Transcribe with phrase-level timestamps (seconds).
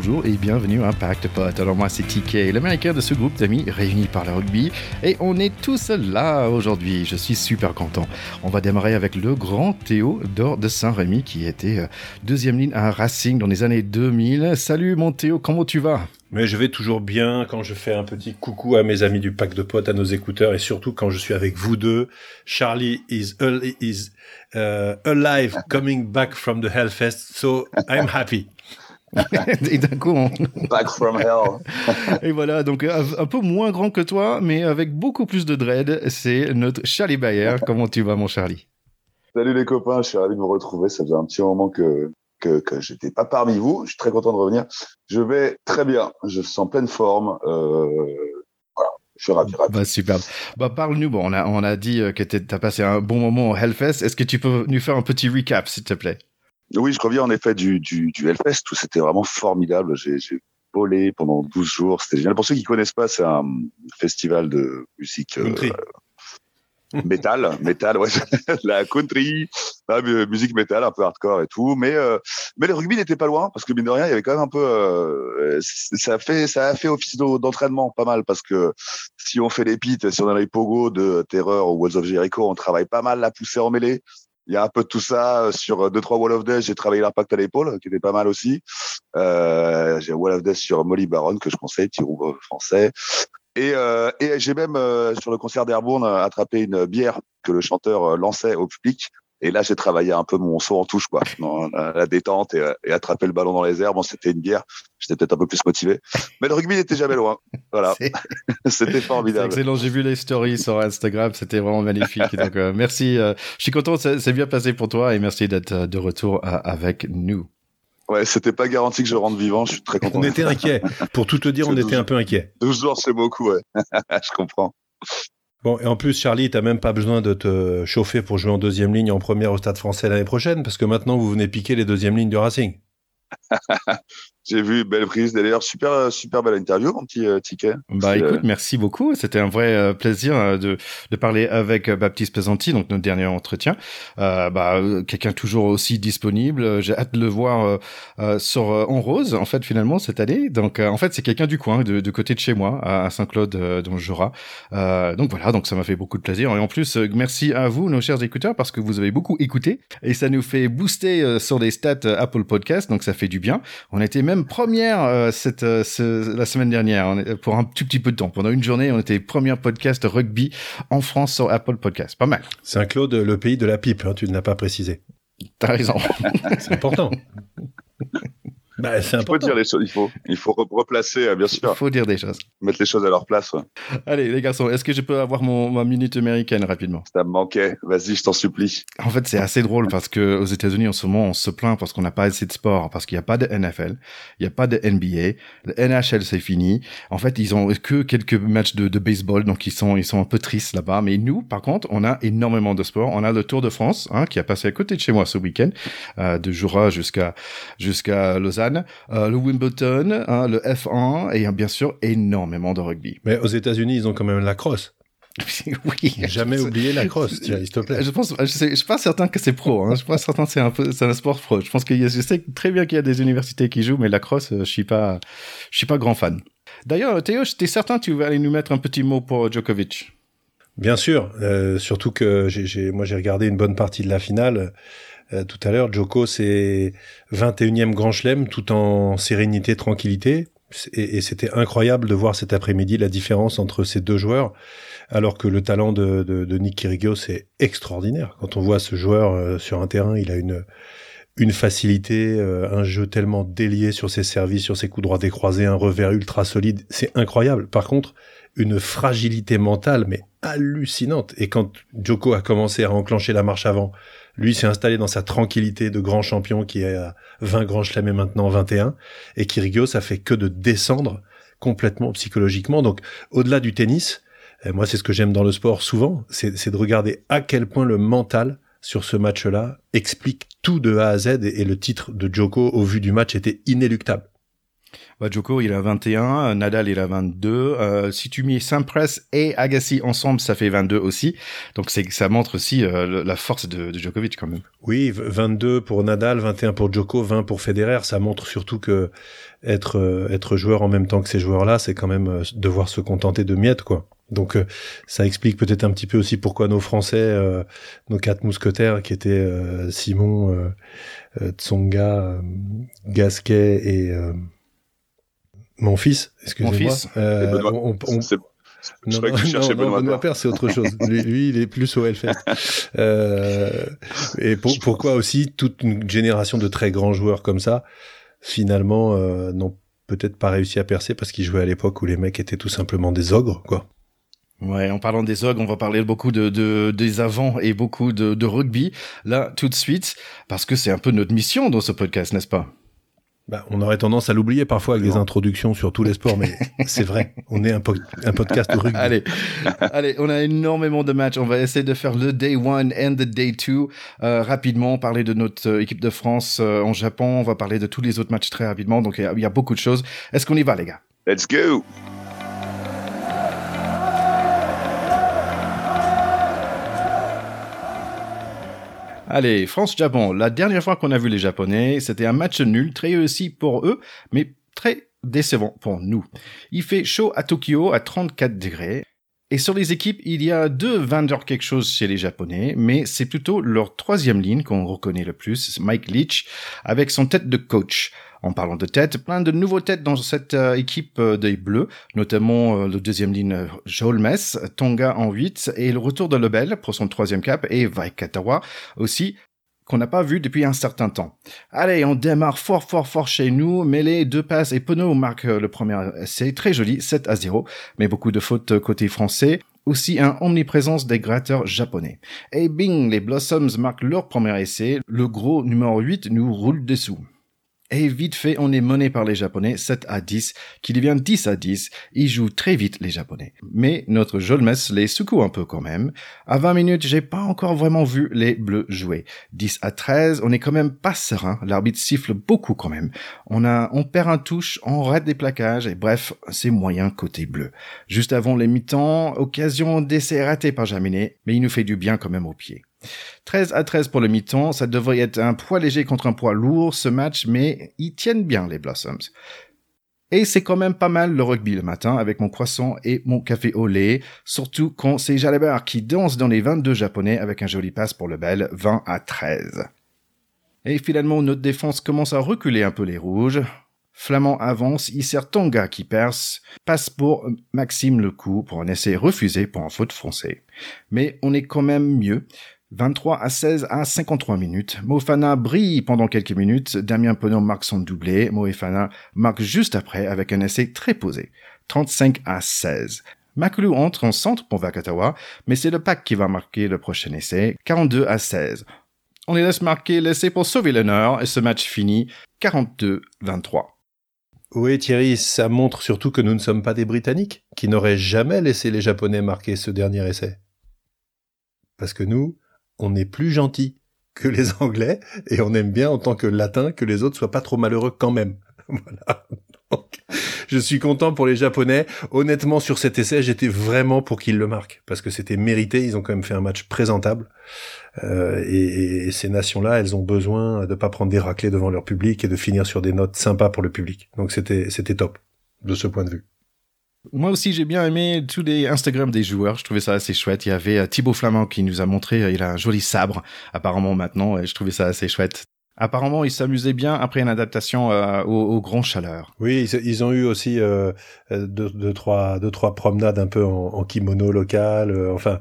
[0.00, 1.60] bonjour et bienvenue à Impact Pot.
[1.60, 5.38] Alors moi c'est TK, l'américain de ce groupe d'amis réunis par le rugby et on
[5.38, 7.04] est tous là aujourd'hui.
[7.04, 8.08] Je suis super content.
[8.42, 11.86] On va démarrer avec le grand Théo d'Or de Saint-Rémy qui était euh,
[12.22, 14.56] deuxième ligne à Racing dans les années 2000.
[14.56, 16.00] Salut mon Théo, comment tu vas?
[16.30, 19.32] Mais je vais toujours bien quand je fais un petit coucou à mes amis du
[19.32, 22.08] pack de potes, à nos écouteurs, et surtout quand je suis avec vous deux.
[22.46, 23.34] Charlie is,
[23.80, 24.12] is
[24.54, 28.46] uh, alive, coming back from the Hellfest, so I'm happy.
[29.70, 30.30] Et d'un coup, on...
[30.68, 31.58] Back from hell.
[32.22, 36.08] et voilà, donc un peu moins grand que toi, mais avec beaucoup plus de dread,
[36.08, 37.56] c'est notre Charlie Bayer.
[37.66, 38.66] Comment tu vas, mon Charlie?
[39.34, 40.88] Salut les copains, je suis ravi de vous retrouver.
[40.88, 43.82] Ça faisait un petit moment que que, que j'étais pas parmi vous.
[43.84, 44.64] Je suis très content de revenir.
[45.08, 46.10] Je vais très bien.
[46.24, 47.38] Je suis en pleine forme.
[47.44, 47.86] Euh,
[48.74, 48.90] voilà.
[49.16, 49.54] Je suis ravi.
[49.54, 49.72] ravi.
[49.72, 50.18] Bah, super.
[50.56, 51.10] Bah, parle-nous.
[51.10, 54.02] Bon, on a, on a dit que tu as passé un bon moment au Hellfest.
[54.02, 56.18] Est-ce que tu peux nous faire un petit recap, s'il te plaît?
[56.76, 59.96] Oui, je reviens en effet du, du, du Hellfest où c'était vraiment formidable.
[59.96, 60.18] J'ai
[60.72, 62.02] volé pendant 12 jours.
[62.02, 62.34] C'était génial.
[62.34, 63.44] Pour ceux qui connaissent pas, c'est un
[63.98, 65.38] festival de musique.
[65.38, 65.52] Euh,
[67.04, 68.08] métal, métal, ouais,
[68.64, 69.48] la country,
[69.88, 71.74] la musique métal, un peu hardcore et tout.
[71.76, 72.18] Mais euh,
[72.56, 74.32] mais le rugby n'était pas loin parce que mine de rien, il y avait quand
[74.32, 78.42] même un peu, euh, ça a fait ça a fait office d'entraînement pas mal parce
[78.42, 78.72] que
[79.16, 82.04] si on fait les pits, si on a les pogo de Terreur ou Walls of
[82.04, 84.02] Jericho, on travaille pas mal la poussée en mêlée.
[84.50, 86.62] Il y a un peu de tout ça sur deux trois Wall of Death.
[86.62, 88.62] J'ai travaillé l'impact à l'épaule, qui était pas mal aussi.
[89.14, 92.02] Euh, j'ai Wall of Death sur Molly Baron que je conseille, petit
[92.42, 92.90] français.
[93.54, 97.60] Et, euh, et j'ai même, euh, sur le concert d'Airborne, attrapé une bière que le
[97.60, 99.12] chanteur euh, lançait au public.
[99.40, 102.64] Et là, j'ai travaillé un peu mon saut en touche, quoi, dans la, détente et,
[102.84, 103.94] et attraper le ballon dans les airs.
[103.94, 104.62] Bon, c'était une bière.
[104.98, 106.00] J'étais peut-être un peu plus motivé.
[106.40, 107.38] Mais le rugby n'était jamais loin.
[107.72, 107.94] Voilà.
[108.66, 109.46] c'était formidable.
[109.46, 109.76] Excellent.
[109.76, 111.32] J'ai vu les stories sur Instagram.
[111.34, 112.34] C'était vraiment magnifique.
[112.36, 113.16] Donc, euh, merci.
[113.16, 113.96] je suis content.
[113.96, 117.48] C'est bien passé pour toi et merci d'être de retour avec nous.
[118.10, 119.64] Ouais, c'était pas garanti que je rentre vivant.
[119.64, 120.18] Je suis très content.
[120.18, 120.82] On était inquiet.
[121.12, 122.52] Pour tout te dire, on était un peu inquiet.
[122.60, 123.60] 12 jours, c'est beaucoup, ouais.
[124.10, 124.74] je comprends.
[125.62, 128.58] Bon, et en plus, Charlie, t'as même pas besoin de te chauffer pour jouer en
[128.58, 131.74] deuxième ligne en première au Stade français l'année prochaine, parce que maintenant, vous venez piquer
[131.76, 132.80] les deuxièmes lignes du Racing.
[134.48, 135.34] J'ai vu, belle prise.
[135.34, 137.74] D'ailleurs, super, super belle interview, mon petit euh, ticket.
[137.90, 139.14] Bah écoute, euh, merci beaucoup.
[139.14, 140.78] C'était un vrai euh, plaisir de,
[141.10, 143.76] de parler avec Baptiste Pesanti, donc notre dernier entretien.
[144.16, 146.80] bah, quelqu'un toujours aussi disponible.
[146.80, 147.78] J'ai hâte de le voir
[148.38, 150.48] sur En Rose, en fait, finalement, cette année.
[150.48, 153.50] Donc, en fait, c'est quelqu'un du coin, de, de, côté de chez moi, à Saint-Claude,
[153.84, 154.32] dans le Jura.
[154.72, 156.50] donc voilà, donc ça m'a fait beaucoup de plaisir.
[156.56, 159.80] Et en plus, merci à vous, nos chers écouteurs, parce que vous avez beaucoup écouté
[160.02, 162.88] et ça nous fait booster sur des stats Apple Podcast.
[162.88, 163.60] Donc ça fait du bien.
[163.92, 165.82] On était même première euh, cette euh,
[166.36, 168.30] la semaine dernière on pour un tout petit peu de temps.
[168.30, 170.54] Pendant une journée, on était premier podcast rugby
[170.90, 172.16] en France sur Apple Podcast.
[172.16, 172.42] Pas mal.
[172.62, 175.02] Saint-Claude, le pays de la pipe, hein, tu ne l'as pas précisé.
[175.58, 175.96] T'as raison.
[176.58, 177.10] C'est important.
[178.80, 179.46] Bah, c'est important.
[179.46, 181.70] Il faut dire les choses, il faut, il faut replacer, euh, bien sûr.
[181.72, 182.38] Il faut dire des choses.
[182.60, 183.52] Mettre les choses à leur place.
[184.06, 187.02] Allez, les garçons, est-ce que je peux avoir mon, ma minute américaine rapidement?
[187.14, 187.76] Ça me manquait.
[187.82, 188.84] Vas-y, je t'en supplie.
[188.98, 191.78] En fait, c'est assez drôle parce que aux États-Unis, en ce moment, on se plaint
[191.78, 193.96] parce qu'on n'a pas assez de sport, parce qu'il n'y a pas de NFL,
[194.38, 196.80] il n'y a pas de NBA, le NHL c'est fini.
[197.10, 200.20] En fait, ils ont que quelques matchs de, de baseball, donc ils sont, ils sont
[200.20, 201.02] un peu tristes là-bas.
[201.02, 203.10] Mais nous, par contre, on a énormément de sport.
[203.12, 205.26] On a le Tour de France, hein, qui a passé à côté de chez moi
[205.26, 205.70] ce week-end,
[206.18, 207.34] euh, de Jura jusqu'à
[207.78, 208.69] jusqu'à Lausanne.
[209.10, 213.20] Euh, le Wimbledon, hein, le F1 et bien sûr énormément de rugby.
[213.24, 214.94] Mais aux États-Unis, ils ont quand même la crosse.
[215.66, 216.14] oui.
[216.26, 218.02] Jamais oublié la crosse, s'il te plaît.
[218.02, 219.84] Je pense, je, sais, je suis pas certain que c'est pro.
[219.84, 219.92] Hein.
[219.92, 221.60] Je suis pas certain que c'est un peu, c'est un sport pro.
[221.60, 224.08] Je pense que je sais très bien qu'il y a des universités qui jouent, mais
[224.08, 225.20] la crosse, je suis pas,
[225.70, 226.40] je suis pas grand fan.
[226.86, 230.12] D'ailleurs, Théo, j'étais certain que tu vas aller nous mettre un petit mot pour Djokovic.
[230.76, 234.72] Bien sûr, euh, surtout que j'ai, moi j'ai regardé une bonne partie de la finale.
[235.32, 236.92] Euh, tout à l'heure, Joko, c'est
[237.32, 240.48] 21e Grand Chelem, tout en sérénité, tranquillité.
[240.92, 244.52] Et, c'était incroyable de voir cet après-midi la différence entre ces deux joueurs,
[245.08, 248.36] alors que le talent de, de, de Nick Kyrgios c'est extraordinaire.
[248.38, 250.64] Quand on voit ce joueur euh, sur un terrain, il a une
[251.36, 255.64] une facilité, euh, un jeu tellement délié sur ses services, sur ses coups droits décroisés,
[255.64, 257.66] un revers ultra solide, c'est incroyable.
[257.66, 258.14] Par contre,
[258.56, 261.34] une fragilité mentale mais hallucinante.
[261.38, 261.72] Et quand
[262.02, 263.92] Joko a commencé à enclencher la marche avant,
[264.40, 268.08] lui s'est installé dans sa tranquillité de grand champion qui est à 20 grands chelems
[268.08, 268.96] et maintenant 21.
[269.36, 271.22] Et Kyrgios, ça fait que de descendre
[271.60, 272.82] complètement psychologiquement.
[272.82, 273.00] Donc,
[273.30, 274.22] au-delà du tennis,
[274.64, 277.84] moi, c'est ce que j'aime dans le sport souvent, c'est de regarder à quel point
[277.84, 282.32] le mental sur ce match-là explique tout de A à Z et, le titre de
[282.32, 284.29] Joko au vu du match était inéluctable.
[285.20, 287.50] Bah, Djoko, il a 21, Nadal, il a 22.
[287.50, 291.36] Euh, si tu mets Sampras et Agassi ensemble, ça fait 22 aussi.
[291.74, 294.62] Donc c'est ça montre aussi euh, la force de, de, Djokovic quand même.
[294.80, 297.98] Oui, 22 pour Nadal, 21 pour Djoko, 20 pour Federer.
[298.02, 299.10] Ça montre surtout que
[299.62, 302.88] être euh, être joueur en même temps que ces joueurs-là, c'est quand même euh, devoir
[302.88, 304.08] se contenter de miettes, quoi.
[304.30, 304.56] Donc
[305.08, 307.36] ça explique peut-être un petit peu aussi pourquoi nos Français,
[308.10, 309.44] nos quatre mousquetaires qui étaient
[309.90, 310.72] Simon,
[311.58, 312.40] Tsonga,
[313.08, 314.14] Gasquet et
[315.80, 316.94] mon fils, excusez-moi.
[317.16, 318.20] Euh, on, on,
[319.06, 320.96] non, non, non, Benoît Père, c'est autre chose.
[321.08, 322.32] lui, il est plus au Hellfest.
[322.98, 323.86] euh,
[324.38, 327.84] et pour, pourquoi aussi toute une génération de très grands joueurs comme ça,
[328.40, 332.16] finalement, euh, n'ont peut-être pas réussi à percer parce qu'ils jouaient à l'époque où les
[332.16, 333.86] mecs étaient tout simplement des ogres, quoi.
[334.60, 338.12] Ouais, en parlant des ogres, on va parler beaucoup de, de des avants et beaucoup
[338.12, 338.92] de, de rugby
[339.24, 340.16] là tout de suite
[340.48, 342.70] parce que c'est un peu notre mission dans ce podcast, n'est-ce pas?
[343.50, 346.56] Bah, on aurait tendance à l'oublier parfois avec des introductions sur tous les sports, mais
[346.86, 347.34] c'est vrai.
[347.48, 347.82] On est un,
[348.24, 348.96] un, podcast de rugby.
[348.96, 349.24] Allez,
[349.80, 351.36] allez, on a énormément de matchs.
[351.36, 353.90] On va essayer de faire le day one and the day two
[354.22, 354.98] euh, rapidement.
[354.98, 357.24] Parler de notre euh, équipe de France euh, en Japon.
[357.24, 359.02] On va parler de tous les autres matchs très rapidement.
[359.02, 360.04] Donc il y, y, a beaucoup de choses.
[360.32, 361.00] Est-ce qu'on y va, les gars?
[361.26, 361.84] Let's go.
[369.32, 370.32] Allez, France-Japon.
[370.32, 373.86] La dernière fois qu'on a vu les Japonais, c'était un match nul, très réussi pour
[373.86, 374.00] eux,
[374.32, 376.24] mais très décevant pour nous.
[376.72, 379.04] Il fait chaud à Tokyo à 34 degrés.
[379.52, 383.06] Et sur les équipes, il y a deux vendeurs quelque chose chez les Japonais, mais
[383.06, 386.46] c'est plutôt leur troisième ligne qu'on reconnaît le plus, Mike Leach,
[386.82, 388.10] avec son tête de coach.
[388.42, 391.88] En parlant de tête, plein de nouveaux têtes dans cette euh, équipe euh, des Bleus,
[392.14, 396.78] notamment euh, le deuxième ligne Joel Mess, Tonga en 8 et le retour de Lebel
[396.80, 398.62] pour son troisième cap et Vaikatawa
[398.96, 399.36] aussi
[399.84, 401.36] qu'on n'a pas vu depuis un certain temps.
[401.70, 405.68] Allez, on démarre fort fort fort chez nous, mêlée, deux passes et Pono marque le
[405.68, 407.66] premier essai, très joli, 7 à 0,
[407.98, 412.20] mais beaucoup de fautes côté français aussi un omniprésence des gratteurs japonais.
[412.52, 417.18] Et bing, les Blossoms marquent leur premier essai, le gros numéro 8 nous roule dessous.
[417.92, 421.48] Et vite fait, on est mené par les Japonais 7 à 10, qui devient 10
[421.48, 421.90] à 10.
[422.12, 423.52] Ils jouent très vite, les Japonais.
[423.72, 426.12] Mais notre Jolmes les secoue un peu quand même.
[426.46, 429.24] À 20 minutes, j'ai pas encore vraiment vu les Bleus jouer.
[429.54, 431.58] 10 à 13, on est quand même pas serein.
[431.66, 433.10] L'arbitre siffle beaucoup quand même.
[433.46, 437.44] On a, on perd un touche, on rate des plaquages, et bref, c'est moyen côté
[437.46, 437.72] bleu.
[438.06, 442.18] Juste avant les mi-temps, occasion d'essai raté par Jaminet, mais il nous fait du bien
[442.18, 442.82] quand même au pied.
[443.44, 446.52] 13 à 13 pour le mi-temps, ça devrait être un poids léger contre un poids
[446.52, 449.30] lourd ce match, mais ils tiennent bien les Blossoms.
[450.32, 453.40] Et c'est quand même pas mal le rugby le matin avec mon croissant et mon
[453.40, 457.66] café au lait, surtout quand c'est Jalabert qui danse dans les 22 japonais avec un
[457.66, 459.88] joli passe pour le bel 20 à 13.
[460.84, 463.62] Et finalement, notre défense commence à reculer un peu les rouges.
[464.12, 469.66] Flamand avance, il Tonga qui perce, passe pour Maxime le coup pour un essai refusé
[469.66, 470.62] pour un faute français.
[471.10, 472.46] Mais on est quand même mieux.
[472.92, 475.00] 23 à 16 à 53 minutes.
[475.04, 476.96] Mofana brille pendant quelques minutes.
[476.96, 478.50] Damien Penon marque son doublé.
[478.50, 481.52] Moefana marque juste après avec un essai très posé.
[481.88, 483.22] 35 à 16.
[483.56, 485.34] Makulu entre en centre pour Vakatawa,
[485.66, 487.76] mais c'est le pack qui va marquer le prochain essai.
[487.84, 488.84] 42 à 16.
[489.48, 492.30] On les laisse marquer l'essai pour sauver l'honneur et ce match finit
[492.62, 493.20] 42-23.
[494.76, 498.60] Oui Thierry, ça montre surtout que nous ne sommes pas des Britanniques, qui n'auraient jamais
[498.60, 500.58] laissé les Japonais marquer ce dernier essai.
[501.96, 502.56] Parce que nous,
[503.02, 503.96] on est plus gentil
[504.34, 507.50] que les Anglais et on aime bien en tant que Latin que les autres soient
[507.50, 508.56] pas trop malheureux quand même.
[508.88, 509.46] voilà.
[510.68, 512.06] je suis content pour les Japonais.
[512.30, 516.04] Honnêtement, sur cet essai, j'étais vraiment pour qu'ils le marquent parce que c'était mérité.
[516.04, 517.48] Ils ont quand même fait un match présentable.
[518.24, 522.44] Euh, et, ces nations-là, elles ont besoin de pas prendre des raclés devant leur public
[522.44, 524.30] et de finir sur des notes sympas pour le public.
[524.36, 525.38] Donc c'était c'était top
[525.82, 526.46] de ce point de vue.
[527.32, 529.76] Moi aussi, j'ai bien aimé tous les Instagram des joueurs.
[529.76, 530.64] Je trouvais ça assez chouette.
[530.64, 533.00] Il y avait euh, Thibaut Flamand qui nous a montré, euh, il a un joli
[533.00, 533.42] sabre,
[533.74, 535.64] apparemment maintenant, et je trouvais ça assez chouette.
[535.98, 539.52] Apparemment, il s'amusait bien après une adaptation euh, au, grand chaleur.
[539.60, 541.12] Oui, ils, ont eu aussi euh,
[541.50, 545.14] deux, trois, deux, trois promenades un peu en, kimono local.
[545.30, 545.60] enfin,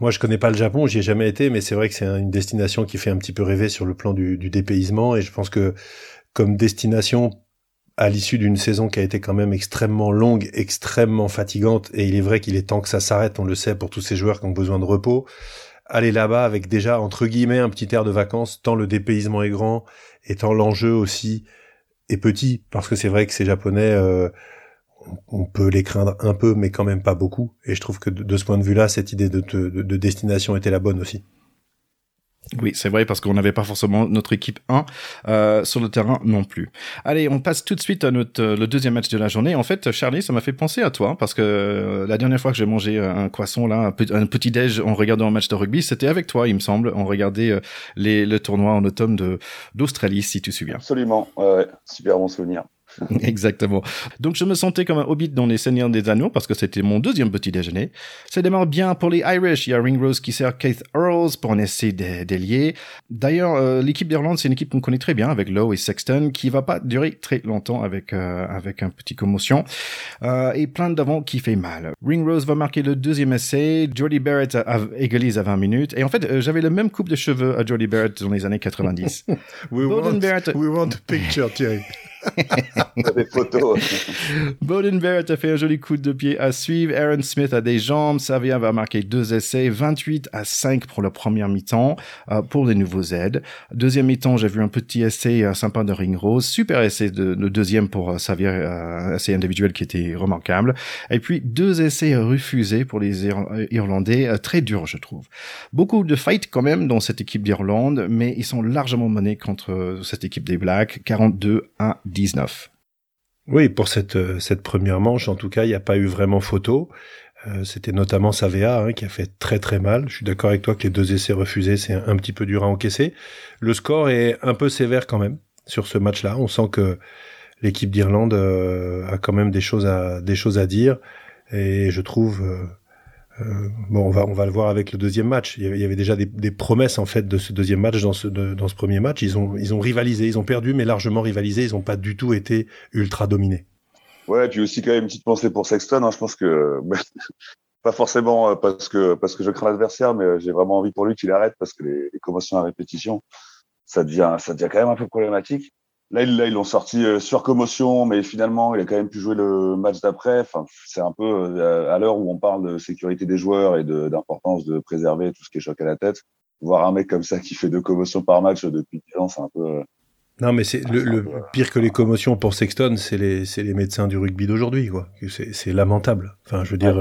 [0.00, 2.06] moi, je connais pas le Japon, j'y ai jamais été, mais c'est vrai que c'est
[2.06, 5.14] une destination qui fait un petit peu rêver sur le plan du dépaysement.
[5.14, 5.74] Et je pense que
[6.32, 7.30] comme destination
[7.96, 12.14] à l'issue d'une saison qui a été quand même extrêmement longue, extrêmement fatigante, et il
[12.14, 14.40] est vrai qu'il est temps que ça s'arrête, on le sait, pour tous ces joueurs
[14.40, 15.26] qui ont besoin de repos,
[15.86, 19.50] aller là-bas avec déjà, entre guillemets, un petit air de vacances, tant le dépaysement est
[19.50, 19.84] grand,
[20.24, 21.44] et tant l'enjeu aussi
[22.08, 24.30] est petit, parce que c'est vrai que ces Japonais, euh,
[25.28, 28.10] on peut les craindre un peu, mais quand même pas beaucoup, et je trouve que
[28.10, 31.24] de, ce point de vue-là, cette idée de, de destination était la bonne aussi.
[32.60, 34.84] Oui, c'est vrai parce qu'on n'avait pas forcément notre équipe 1
[35.28, 36.70] euh, sur le terrain non plus.
[37.04, 39.54] Allez, on passe tout de suite à notre le deuxième match de la journée.
[39.54, 42.58] En fait, Charlie, ça m'a fait penser à toi parce que la dernière fois que
[42.58, 46.08] j'ai mangé un croissant là, un, petit déj en regardant un match de rugby, c'était
[46.08, 46.92] avec toi, il me semble.
[46.94, 47.60] On regardait
[47.96, 49.38] les, le tournoi en automne
[49.74, 50.76] d'Australie, si tu te souviens.
[50.76, 52.64] Absolument, ouais, super bon souvenir.
[53.22, 53.82] Exactement.
[54.20, 56.82] Donc je me sentais comme un hobbit dans les Seigneurs des Anneaux parce que c'était
[56.82, 57.92] mon deuxième petit déjeuner.
[58.30, 59.66] Ça démarre bien pour les Irish.
[59.66, 62.74] Il y a Ringrose qui sert Keith Earls pour un essai délié.
[63.10, 66.30] D'ailleurs, euh, l'équipe d'Irlande, c'est une équipe qu'on connaît très bien avec Lowe et Sexton
[66.32, 69.64] qui va pas durer très longtemps avec euh, avec un petit commotion
[70.22, 71.92] euh, et plein d'avant qui fait mal.
[72.04, 73.88] Ringrose va marquer le deuxième essai.
[73.94, 74.56] Jordy Barrett
[74.96, 75.94] égalise à 20 minutes.
[75.96, 78.58] Et en fait, j'avais le même coupe de cheveux à Jordy Barrett dans les années
[78.58, 79.26] 90.
[79.70, 80.50] we, want, Barrett...
[80.54, 81.82] we want a picture, Thierry.
[83.16, 83.78] des photos.
[84.60, 86.94] Bowden Barrett a fait un joli coup de pied à suivre.
[86.96, 88.20] Aaron Smith a des jambes.
[88.20, 89.68] Savia va marquer deux essais.
[89.68, 91.96] 28 à 5 pour la première mi-temps
[92.30, 93.42] euh, pour les nouveaux aides.
[93.72, 96.44] Deuxième mi-temps, j'ai vu un petit essai euh, sympa de Ring Rose.
[96.44, 100.74] Super essai de, deuxième pour euh, Savia, euh, essai individuel qui était remarquable.
[101.10, 103.26] Et puis deux essais refusés pour les
[103.70, 104.38] Irlandais.
[104.38, 105.26] très dur, je trouve.
[105.72, 110.00] Beaucoup de fight quand même dans cette équipe d'Irlande, mais ils sont largement menés contre
[110.02, 111.02] cette équipe des Blacks.
[111.04, 112.70] 42 à 19.
[113.48, 116.06] Oui, pour cette, euh, cette première manche, en tout cas, il n'y a pas eu
[116.06, 116.88] vraiment photo.
[117.48, 120.08] Euh, c'était notamment Savea hein, qui a fait très très mal.
[120.08, 122.62] Je suis d'accord avec toi que les deux essais refusés, c'est un, petit peu dur
[122.62, 123.14] à encaisser.
[123.60, 126.36] Le score est un peu sévère quand même sur ce match-là.
[126.38, 126.98] On sent que
[127.62, 130.98] l'équipe d'Irlande euh, a quand même des choses à dire.
[131.50, 132.42] Et je trouve
[133.90, 135.56] bon, on va on va le voir avec le deuxième match.
[135.58, 138.68] Il y avait, déjà des, promesses en fait de ce deuxième match dans ce dans
[138.68, 139.22] ce premier match.
[139.22, 141.64] Ils ont ils ont rivalisé, ils ont perdu, mais largement rivalisé.
[141.64, 143.66] Ils n'ont pas du tout été ultra dominés.
[144.28, 146.02] Ouais, puis aussi quand même une petite pensée pour Sexton.
[146.04, 146.10] Hein.
[146.10, 146.80] Je pense que
[147.82, 150.92] pas forcément euh, parce que parce que je crains l'adversaire, mais euh, j'ai vraiment envie
[150.92, 153.22] pour lui qu'il arrête parce que les, les commotions à répétition,
[153.86, 155.72] ça devient ça devient quand même un peu problématique.
[156.12, 159.08] Là, ils, là, ils l'ont sorti euh, sur commotion, mais finalement, il a quand même
[159.08, 160.40] pu jouer le match d'après.
[160.40, 163.84] Enfin, c'est un peu euh, à l'heure où on parle de sécurité des joueurs et
[163.84, 166.22] d'importance de, préserver tout ce qui est choc à la tête.
[166.60, 169.40] Voir un mec comme ça qui fait deux commotions par match depuis 10 ans, c'est
[169.40, 169.66] un peu.
[169.66, 169.82] Euh,
[170.40, 174.18] non, mais c'est le, pire que les commotions pour Sexton, c'est les, les médecins du
[174.18, 175.08] rugby d'aujourd'hui, quoi.
[175.28, 176.36] C'est lamentable.
[176.46, 176.96] Enfin, je veux dire,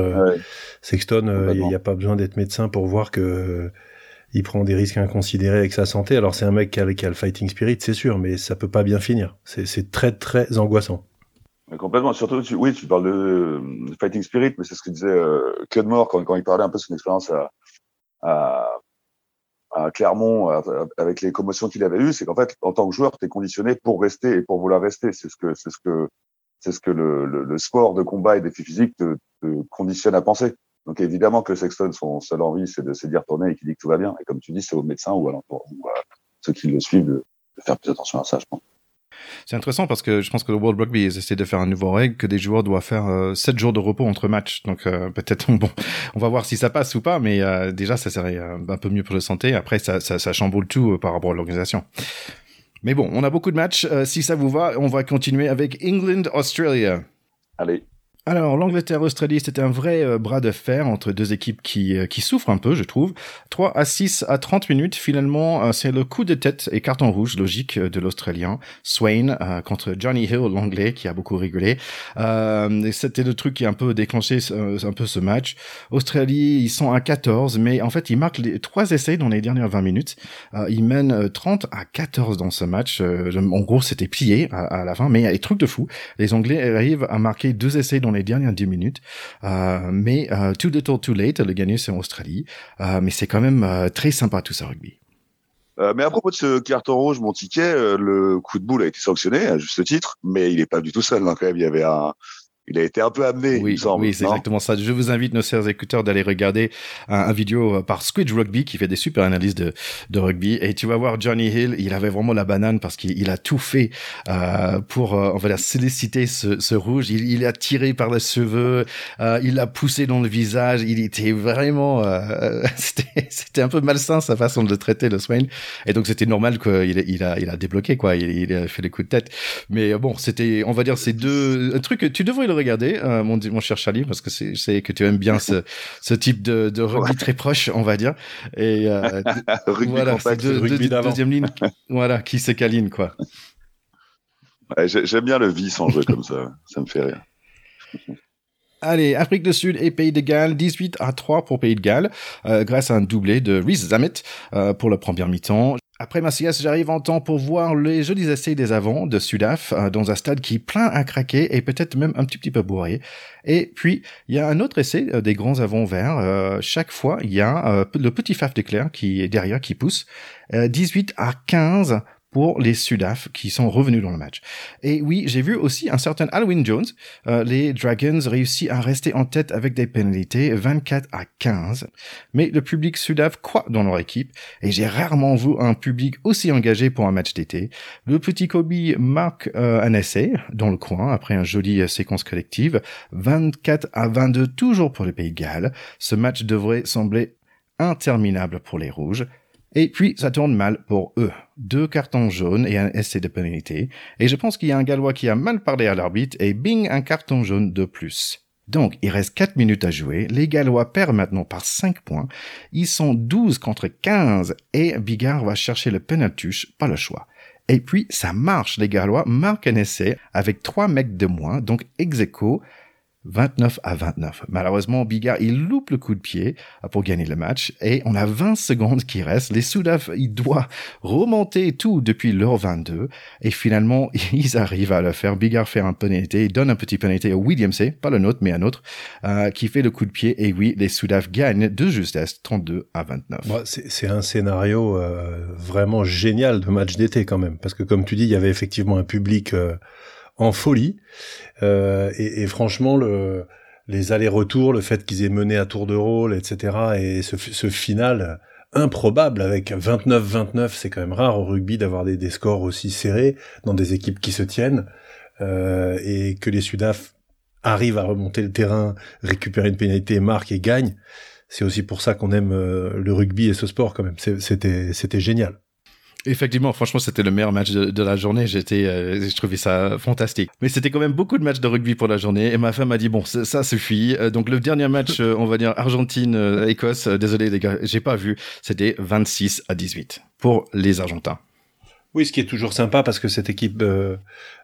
[0.82, 3.72] Sexton, il n'y a, pas besoin d'être médecin pour voir que
[4.34, 6.16] il prend des risques inconsidérés avec sa santé.
[6.16, 8.84] Alors c'est un mec qui a, le fighting spirit, c'est sûr, mais ça peut pas
[8.84, 9.38] bien finir.
[9.44, 11.06] C'est très très angoissant.
[11.78, 12.14] complètement.
[12.14, 13.62] Surtout, oui, tu parles de,
[14.00, 16.94] fighting spirit, mais c'est ce que disait euh, quand, il parlait un peu de son
[16.94, 17.32] expérience
[18.22, 18.70] à,
[19.94, 20.50] Clermont
[20.98, 22.12] avec les commotions qu'il avait eues.
[22.14, 24.82] C'est qu'en fait, en tant que joueur, tu es conditionné pour rester et pour vouloir
[24.82, 25.14] rester.
[25.14, 26.10] C'est ce que c'est ce que
[26.60, 29.16] c'est ce que le, sport de combat et défi physique te
[29.70, 30.54] conditionne à penser.
[30.86, 33.82] Donc évidemment que Sexton, son seule envie, c'est de, d'y retourner et qu'il dit que
[33.82, 34.16] tout va bien.
[34.20, 36.02] Et comme tu dis, c'est aux médecins ou à, ou à
[36.42, 37.24] ceux qui le suivent de,
[37.64, 38.62] faire plus attention à ça, je pense.
[39.46, 41.92] C'est intéressant parce que je pense que le World Rugby essaie de faire un nouveau
[41.92, 44.64] règle que des joueurs doivent faire euh, 7 jours de repos entre matchs.
[44.64, 45.70] Donc euh, peut-être bon,
[46.16, 48.78] on va voir si ça passe ou pas, mais euh, déjà ça serait euh, un
[48.78, 49.54] peu mieux pour la santé.
[49.54, 51.84] Après ça, ça, ça chamboule tout par rapport à l'organisation.
[52.82, 53.88] Mais bon, on a beaucoup de matchs.
[54.06, 57.04] si ça vous va, on va continuer avec England Australia.
[57.60, 57.84] Allez.
[58.28, 62.22] Alors, l'Angleterre-Australie, c'était un vrai euh, bras de fer entre deux équipes qui, euh, qui
[62.22, 63.16] souffrent un peu, je trouve.
[63.50, 67.12] 3 à 6 à 30 minutes, finalement, euh, c'est le coup de tête et carton
[67.12, 71.78] rouge logique de l'Australien, Swain, contre Johnny Hill, l'Anglais, qui a beaucoup rigolé.
[72.92, 75.56] c'était le truc qui a un peu déclenché un peu ce match.
[75.90, 79.42] Australie, ils sont à 14, mais en fait, ils marquent les trois essais dans les
[79.42, 80.16] dernières 20 minutes.
[80.70, 83.02] ils mènent 30 à 14 dans ce match.
[83.02, 85.66] en gros, c'était plié à, à, la fin, mais il y a des trucs de
[85.66, 85.88] fou.
[86.20, 88.98] Les Anglais arrivent à marquer deux essais dans les dernières 10 minutes.
[89.44, 92.46] Euh, mais euh, too little, too late, le gagné c'est en Australie.
[92.80, 95.00] Euh, mais c'est quand même très sympa tout ça rugby.
[95.96, 99.00] mais à propos de ce carton rouge, mon ticket, le coup de boule a été
[99.00, 101.28] sanctionné à juste titre, mais il n'est pas du tout seul.
[101.28, 102.14] Hein, quand même, il y avait un,
[102.72, 104.06] il a été un peu amené, oui, il me semble.
[104.06, 104.76] Oui, c'est exactement ça.
[104.76, 106.72] Je vous invite, nos chers écouteurs, d'aller regarder
[107.08, 109.74] un, vidéo euh, par Squid Rugby qui fait des super analyses de,
[110.10, 110.58] de rugby.
[110.62, 113.58] Et tu vas voir Johnny Hill, il avait vraiment la banane parce qu'il a tout
[113.58, 113.90] fait
[114.30, 117.10] euh, pour, euh, on va dire, solliciter ce, ce rouge.
[117.10, 118.86] Il, il a tiré par les cheveux,
[119.20, 120.82] euh, il l'a poussé dans le visage.
[120.82, 122.64] Il était vraiment, euh,
[123.30, 125.44] c'était un peu malsain sa façon de traiter le Swain.
[125.86, 128.16] Et donc c'était normal qu'il il a, il a débloqué quoi.
[128.16, 129.30] Il, il, a fait des coups de tête.
[129.70, 132.12] Mais bon, c'était, on va dire, ces deux trucs.
[132.14, 135.06] Tu devrais le regarder, euh, mon, mon cher Charlie, parce que je sais que tu
[135.06, 135.64] aimes bien ce,
[136.02, 138.14] ce type de, de rugby très proche, on va dire.
[138.58, 139.22] Et euh,
[139.88, 141.48] voilà, c'est deux, deux, deuxième ligne,
[141.90, 143.16] voilà, qui se câline, quoi.
[144.78, 147.22] Ouais, j'aime bien le vice en jeu comme ça, ça me fait rire.
[148.84, 152.10] Allez, Afrique du Sud et Pays de Galles, 18 à 3 pour Pays de Galles,
[152.48, 154.14] euh, grâce à un doublé de Rhys Zamet
[154.54, 155.78] euh, pour la première mi-temps.
[156.02, 159.72] Après ma sieste, j'arrive en temps pour voir les jolis essais des avants de Sudaf
[159.72, 162.64] euh, dans un stade qui est plein à craquer et peut-être même un petit, peu
[162.64, 163.02] bourré.
[163.46, 166.58] Et puis, il y a un autre essai des grands avants verts.
[166.62, 170.08] chaque fois, il y a le petit Faf d'éclair qui est derrière, qui pousse.
[170.52, 172.02] 18 à 15
[172.32, 174.42] pour les Sudaf qui sont revenus dans le match.
[174.84, 176.86] Et oui, j'ai vu aussi un certain Alwyn Jones.
[177.28, 181.88] Euh, les Dragons réussissent à rester en tête avec des pénalités 24 à 15.
[182.34, 186.52] Mais le public Sudaf croit dans leur équipe et j'ai rarement vu un public aussi
[186.52, 187.70] engagé pour un match d'été.
[188.06, 192.24] Le petit Kobe marque euh, un essai dans le coin après un joli euh, séquence
[192.24, 192.82] collective.
[193.12, 195.74] 24 à 22 toujours pour le Pays de Galles.
[196.00, 197.36] Ce match devrait sembler
[197.78, 199.28] interminable pour les Rouges.
[199.74, 201.32] Et puis, ça tourne mal pour eux.
[201.58, 203.90] Deux cartons jaunes et un essai de pénalité.
[204.20, 206.54] Et je pense qu'il y a un Gallois qui a mal parlé à l'arbitre et
[206.54, 208.46] bing, un carton jaune de plus.
[208.68, 210.28] Donc, il reste 4 minutes à jouer.
[210.28, 212.28] Les Gallois perdent maintenant par 5 points.
[212.72, 217.28] Ils sont 12 contre 15 et Bigard va chercher le penaltuche, pas le choix.
[217.68, 218.78] Et puis, ça marche.
[218.78, 222.22] Les Gallois marquent un essai avec 3 mecs de moins, donc ex
[223.26, 224.46] 29 à 29.
[224.50, 226.56] Malheureusement, Bigard, il loupe le coup de pied
[226.92, 229.52] pour gagner le match et on a 20 secondes qui restent.
[229.52, 230.68] Les Soudaf, ils doivent
[231.02, 233.10] remonter tout depuis leur 22
[233.42, 235.36] et finalement, ils arrivent à le faire.
[235.36, 238.40] Bigard fait un penalty, il donne un petit penalty à William C, pas le nôtre,
[238.42, 238.82] mais un autre,
[239.24, 242.90] euh, qui fait le coup de pied et oui, les Soudaf gagnent de justesse 32
[242.94, 243.40] à 29.
[243.66, 248.16] c'est un scénario euh, vraiment génial de match d'été quand même parce que comme tu
[248.16, 249.76] dis, il y avait effectivement un public euh,
[250.38, 250.98] en folie.
[251.64, 253.46] Euh, et, franchement, le,
[253.88, 257.70] les allers-retours, le fait qu'ils aient mené à tour de rôle, etc., et ce, ce
[257.70, 258.40] final
[258.74, 263.36] improbable avec 29-29, c'est quand même rare au rugby d'avoir des, des, scores aussi serrés
[263.66, 264.86] dans des équipes qui se tiennent,
[265.42, 267.14] euh, et que les Sudaf
[267.64, 270.96] arrivent à remonter le terrain, récupérer une pénalité, marquent et gagnent.
[271.50, 274.18] C'est aussi pour ça qu'on aime euh, le rugby et ce sport quand même.
[274.18, 275.60] C'était c'était génial.
[276.26, 278.46] Effectivement, franchement, c'était le meilleur match de, la journée.
[278.46, 280.52] J'étais, euh, je trouvais ça fantastique.
[280.62, 282.54] Mais c'était quand même beaucoup de matchs de rugby pour la journée.
[282.54, 284.16] Et ma femme m'a dit bon, ça, suffit.
[284.20, 287.08] Euh, donc le dernier match, euh, on va dire Argentine-Écosse.
[287.08, 288.38] désolé les gars, j'ai pas vu.
[288.62, 291.40] C'était 26 à 18 pour les Argentins.
[292.14, 293.82] Oui, ce qui est toujours sympa parce que cette équipe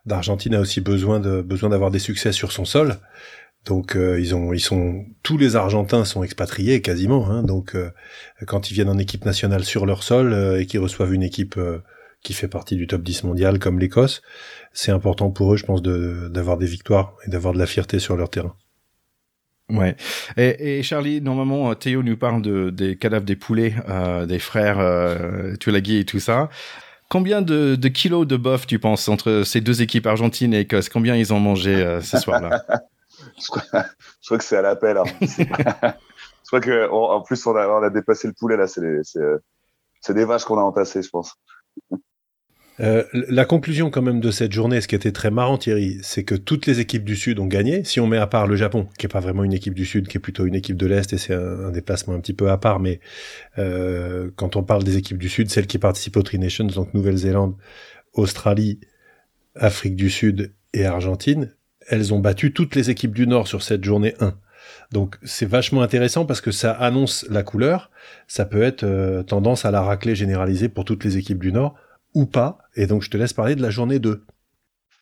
[0.05, 2.97] d'Argentine a aussi besoin de besoin d'avoir des succès sur son sol.
[3.67, 7.29] Donc euh, ils ont, ils sont, tous les Argentins sont expatriés quasiment.
[7.29, 7.91] Hein, donc euh,
[8.47, 11.59] quand ils viennent en équipe nationale sur leur sol euh, et qu'ils reçoivent une équipe
[12.23, 14.21] qui fait partie du top 10 mondial comme l'Écosse,
[14.73, 18.15] c'est important pour eux, je pense, d'avoir des victoires et d'avoir de la fierté sur
[18.15, 18.55] leur terrain.
[19.69, 19.97] Ouais.
[20.37, 23.75] Et, et, Charlie, normalement, Théo nous parle de, des cadavres des poulets,
[24.27, 26.49] des frères euh, Tulagi et tout ça.
[27.09, 30.89] Combien de, de, kilos de bœuf tu penses entre ces deux équipes, Argentine et Écosse?
[30.89, 32.65] Combien ils ont mangé ce soir-là?
[33.39, 34.97] je crois, que c'est à l'appel.
[34.97, 35.03] Hein.
[35.21, 38.67] je crois que en plus on a, on a dépassé le poulet là.
[38.67, 41.35] C'est des vaches qu'on a entassées, je pense.
[42.79, 46.23] Euh, la conclusion quand même de cette journée, ce qui était très marrant Thierry, c'est
[46.23, 47.83] que toutes les équipes du Sud ont gagné.
[47.83, 50.07] Si on met à part le Japon, qui est pas vraiment une équipe du Sud,
[50.07, 52.57] qui est plutôt une équipe de l'Est, et c'est un, déplacement un petit peu à
[52.57, 52.99] part, mais
[53.57, 56.93] euh, quand on parle des équipes du Sud, celles qui participent aux Tri Nations, donc
[56.93, 57.55] Nouvelle-Zélande,
[58.13, 58.79] Australie,
[59.55, 61.55] Afrique du Sud et Argentine,
[61.87, 64.33] elles ont battu toutes les équipes du Nord sur cette journée 1.
[64.91, 67.91] Donc c'est vachement intéressant parce que ça annonce la couleur.
[68.27, 71.75] Ça peut être euh, tendance à la raclée généralisée pour toutes les équipes du Nord
[72.13, 72.59] ou pas.
[72.75, 74.23] Et donc je te laisse parler de la journée 2.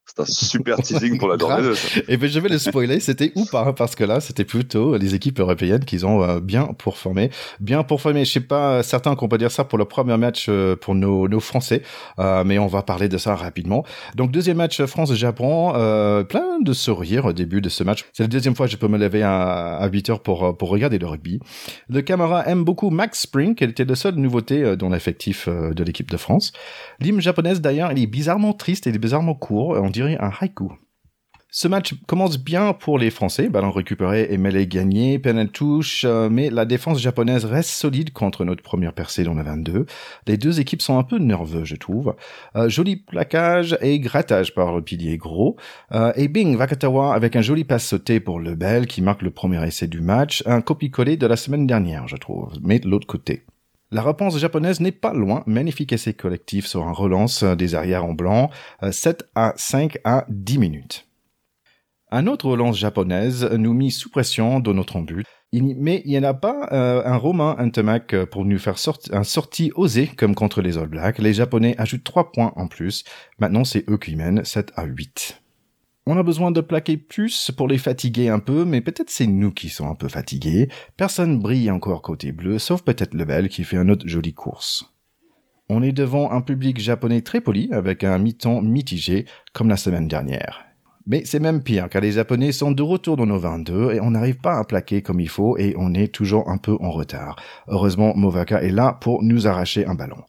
[0.07, 1.73] C'est un super teasing pour la journée 2.
[2.09, 5.15] Et ben je vais le spoiler, c'était ou pas, parce que là, c'était plutôt les
[5.15, 7.31] équipes européennes qui ont euh, bien performé.
[7.59, 10.75] Bien performé, je sais pas certain qu'on peut dire ça pour le premier match euh,
[10.75, 11.81] pour nos, nos Français,
[12.19, 13.83] euh, mais on va parler de ça rapidement.
[14.13, 15.71] Donc deuxième match France-Japon,
[16.29, 18.05] plein de sourires au début de ce match.
[18.13, 20.69] C'est la deuxième fois que je peux me lever à, à 8 heures pour, pour
[20.69, 21.39] regarder le rugby.
[21.89, 26.11] Le camarade aime beaucoup Max Spring, qui était la seule nouveauté dans l'effectif de l'équipe
[26.11, 26.53] de France.
[26.99, 29.75] L'hymne japonaise d'ailleurs, il est bizarrement triste, il est bizarrement court
[31.57, 36.27] Ce match commence bien pour les Français, ballon récupéré et mêlé gagné, peine touche, euh,
[36.29, 39.85] mais la défense japonaise reste solide contre notre première percée dans la 22.
[40.27, 42.13] Les deux équipes sont un peu nerveux, je trouve.
[42.57, 45.55] Euh, joli plaquage et grattage par le pilier gros.
[45.93, 49.65] Euh, et bing, Vakatawa avec un joli passe sauté pour Lebel qui marque le premier
[49.65, 50.43] essai du match.
[50.45, 53.45] Un copie-collé de la semaine dernière, je trouve, mais de l'autre côté.
[53.95, 58.11] La réponse japonaise n'est pas loin, magnifique essai collectif sur un relance des arrières en
[58.11, 58.49] blanc,
[58.91, 61.07] 7 euh, à 5 à 10 minutes.
[62.11, 66.23] Un autre relance japonaise nous mit sous pression dans notre but, mais il n'y en
[66.23, 68.75] a pas euh, un Romain Antemac pour nous faire
[69.13, 71.19] un sortie osé comme contre les All Blacks.
[71.19, 73.05] Les Japonais ajoutent 3 points en plus.
[73.39, 75.41] Maintenant, c'est eux qui mènent 7 à 8.
[76.07, 79.51] On a besoin de plaquer plus pour les fatiguer un peu, mais peut-être c'est nous
[79.51, 80.69] qui sommes un peu fatigués.
[80.97, 84.93] Personne brille encore côté bleu, sauf peut-être Lebel qui fait une autre jolie course.
[85.67, 90.07] On est devant un public japonais très poli, avec un mi-temps mitigé, comme la semaine
[90.07, 90.65] dernière.
[91.07, 94.11] Mais c'est même pire, car les Japonais sont de retour dans nos 22 et on
[94.11, 97.35] n'arrive pas à plaquer comme il faut et on est toujours un peu en retard.
[97.67, 100.23] Heureusement, Movaka est là pour nous arracher un ballon.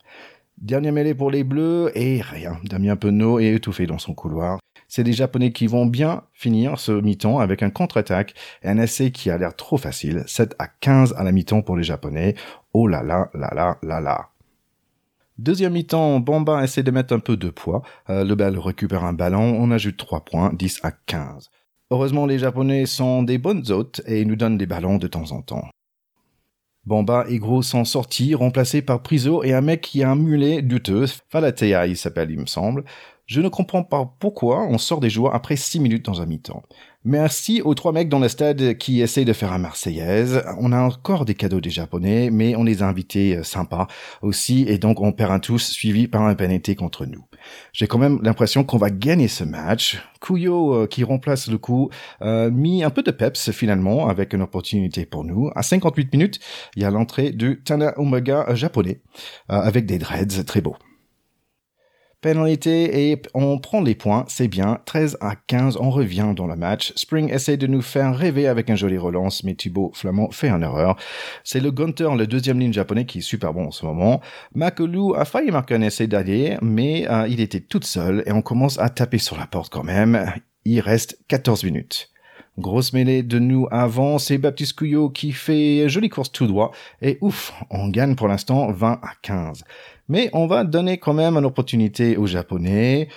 [0.59, 2.59] Dernier mêlée pour les Bleus et rien.
[2.65, 4.59] Damien Penaud est étouffé dans son couloir.
[4.97, 8.33] C'est des Japonais qui vont bien finir ce mi-temps avec un contre-attaque
[8.63, 10.25] et un essai qui a l'air trop facile.
[10.27, 12.35] 7 à 15 à la mi-temps pour les Japonais.
[12.73, 14.31] Oh là là là là là là.
[15.37, 17.83] Deuxième mi-temps, Bamba essaie de mettre un peu de poids.
[18.09, 21.51] Euh, le bal récupère un ballon, on ajoute 3 points, 10 à 15.
[21.91, 25.43] Heureusement, les Japonais sont des bonnes hôtes et nous donnent des ballons de temps en
[25.43, 25.69] temps.
[26.87, 30.63] Bamba et Gros s'en sortis, remplacés par Priso et un mec qui a un mulet
[30.63, 31.05] douteux.
[31.29, 32.85] Falatea, il s'appelle, il me semble.
[33.27, 36.62] Je ne comprends pas pourquoi on sort des joueurs après 6 minutes dans un mi-temps.
[37.03, 40.45] Merci aux trois mecs dans le stade qui essayent de faire un Marseillaise.
[40.61, 43.89] On a encore des cadeaux des Japonais, mais on les a invités euh, sympas
[44.23, 47.25] aussi, et donc on perd un tous suivi par un pénalité contre nous.
[47.73, 50.01] J'ai quand même l'impression qu'on va gagner ce match.
[50.21, 51.91] Kuyo, euh, qui remplace le coup,
[52.23, 55.51] euh, mis un peu de peps finalement, avec une opportunité pour nous.
[55.57, 56.39] À 58 minutes,
[56.77, 59.01] il y a l'entrée du Tana Omega japonais,
[59.49, 60.77] avec des dreads très beaux.
[62.27, 64.81] Pénalité et on prend les points, c'est bien.
[64.85, 66.93] 13 à 15, on revient dans le match.
[66.97, 70.65] Spring essaie de nous faire rêver avec un joli relance, mais Thibaut Flamand fait une
[70.65, 70.97] erreur.
[71.45, 74.21] C'est le Gunter, le deuxième ligne japonais, qui est super bon en ce moment.
[74.57, 78.43] Makolu a failli marquer un essai d'aller, mais euh, il était tout seul et on
[78.43, 80.33] commence à taper sur la porte quand même.
[80.65, 82.11] Il reste 14 minutes.
[82.59, 86.73] Grosse mêlée de nous avant, c'est Baptiste Couillot qui fait jolie course tout droit.
[87.03, 89.62] Et ouf, on gagne pour l'instant 20 à 15.
[90.09, 93.09] Mais on va donner quand même une opportunité aux Japonais.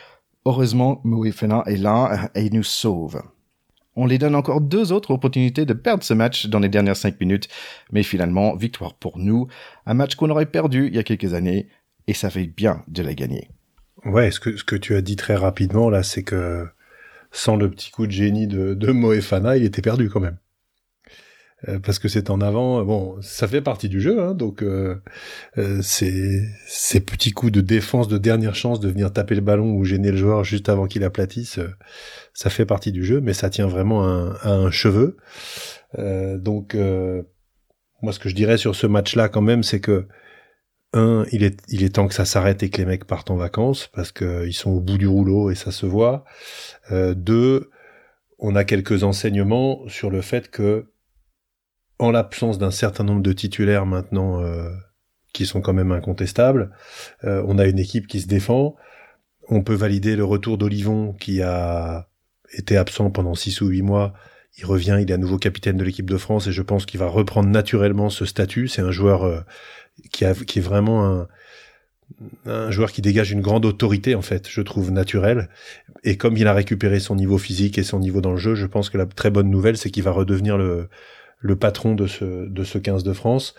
[0.45, 3.21] Heureusement, Muifena est là et nous sauve.
[3.95, 7.19] On les donne encore deux autres opportunités de perdre ce match dans les dernières cinq
[7.19, 7.49] minutes,
[7.91, 9.47] mais finalement, victoire pour nous.
[9.85, 11.67] Un match qu'on aurait perdu il y a quelques années,
[12.07, 13.49] et ça fait bien de la gagner.
[14.05, 16.65] Ouais, ce que, tu as dit très rapidement là, c'est que
[17.31, 20.37] sans le petit coup de génie de Moefana, il était perdu quand même.
[21.67, 22.83] Euh, parce que c'est en avant.
[22.83, 24.95] Bon, ça fait partie du jeu, hein, donc euh,
[25.57, 29.73] euh, ces, ces petits coups de défense de dernière chance de venir taper le ballon
[29.73, 31.59] ou gêner le joueur juste avant qu'il aplatisse,
[32.33, 35.17] ça fait partie du jeu, mais ça tient vraiment à, un cheveu.
[35.97, 36.75] donc,
[38.01, 40.07] moi, ce que je dirais sur ce match-là, quand même, c'est que
[40.93, 43.35] un, il est, il est temps que ça s'arrête et que les mecs partent en
[43.35, 46.23] vacances parce qu'ils sont au bout du rouleau et ça se voit.
[46.91, 47.69] deux,
[48.39, 50.88] on a quelques enseignements sur le fait que
[51.99, 54.69] en l'absence d'un certain nombre de titulaires maintenant euh,
[55.33, 56.71] qui sont quand même incontestables,
[57.25, 58.75] euh, on a une équipe qui se défend.
[59.49, 62.07] On peut valider le retour d'Olivon qui a
[62.53, 64.13] été absent pendant six ou huit mois.
[64.57, 66.99] Il revient, il est à nouveau capitaine de l'équipe de France et je pense qu'il
[66.99, 68.67] va reprendre naturellement ce statut.
[68.67, 69.41] C'est un joueur euh,
[70.11, 71.27] qui, a, qui est vraiment un,
[72.45, 75.49] un joueur qui dégage une grande autorité en fait, je trouve naturel.
[76.03, 78.65] Et comme il a récupéré son niveau physique et son niveau dans le jeu, je
[78.65, 80.89] pense que la très bonne nouvelle, c'est qu'il va redevenir le,
[81.39, 83.55] le patron de ce, de ce 15 de France.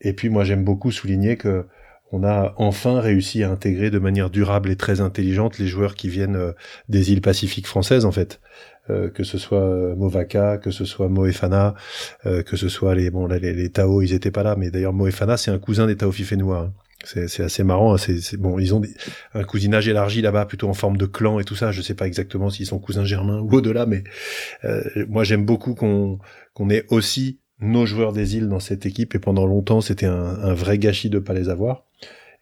[0.00, 1.66] Et puis moi j'aime beaucoup souligner que
[2.12, 6.08] on a enfin réussi à intégrer de manière durable et très intelligente les joueurs qui
[6.10, 6.52] viennent euh,
[6.90, 8.40] des îles Pacifiques françaises en fait.
[8.90, 11.74] Euh, que ce soit euh, Movaka, que ce soit Moefana,
[12.24, 15.36] que ce soit les bon les, les, Tao, ils étaient pas là, mais d'ailleurs Moefana
[15.36, 16.58] c'est un cousin des Tao Fifénois.
[16.58, 16.72] Hein.
[17.04, 17.94] C'est assez marrant.
[17.94, 17.98] Hein.
[17.98, 18.94] C'est bon, ils ont des,
[19.34, 21.72] un cousinage élargi là-bas, plutôt en forme de clan et tout ça.
[21.72, 24.04] Je sais pas exactement s'ils sont cousins germains ou au-delà, mais
[25.08, 26.18] moi j'aime beaucoup qu'on
[26.54, 30.54] qu'on ait aussi nos joueurs des îles dans cette équipe et pendant longtemps c'était un,
[30.54, 31.84] vrai gâchis de pas les avoir.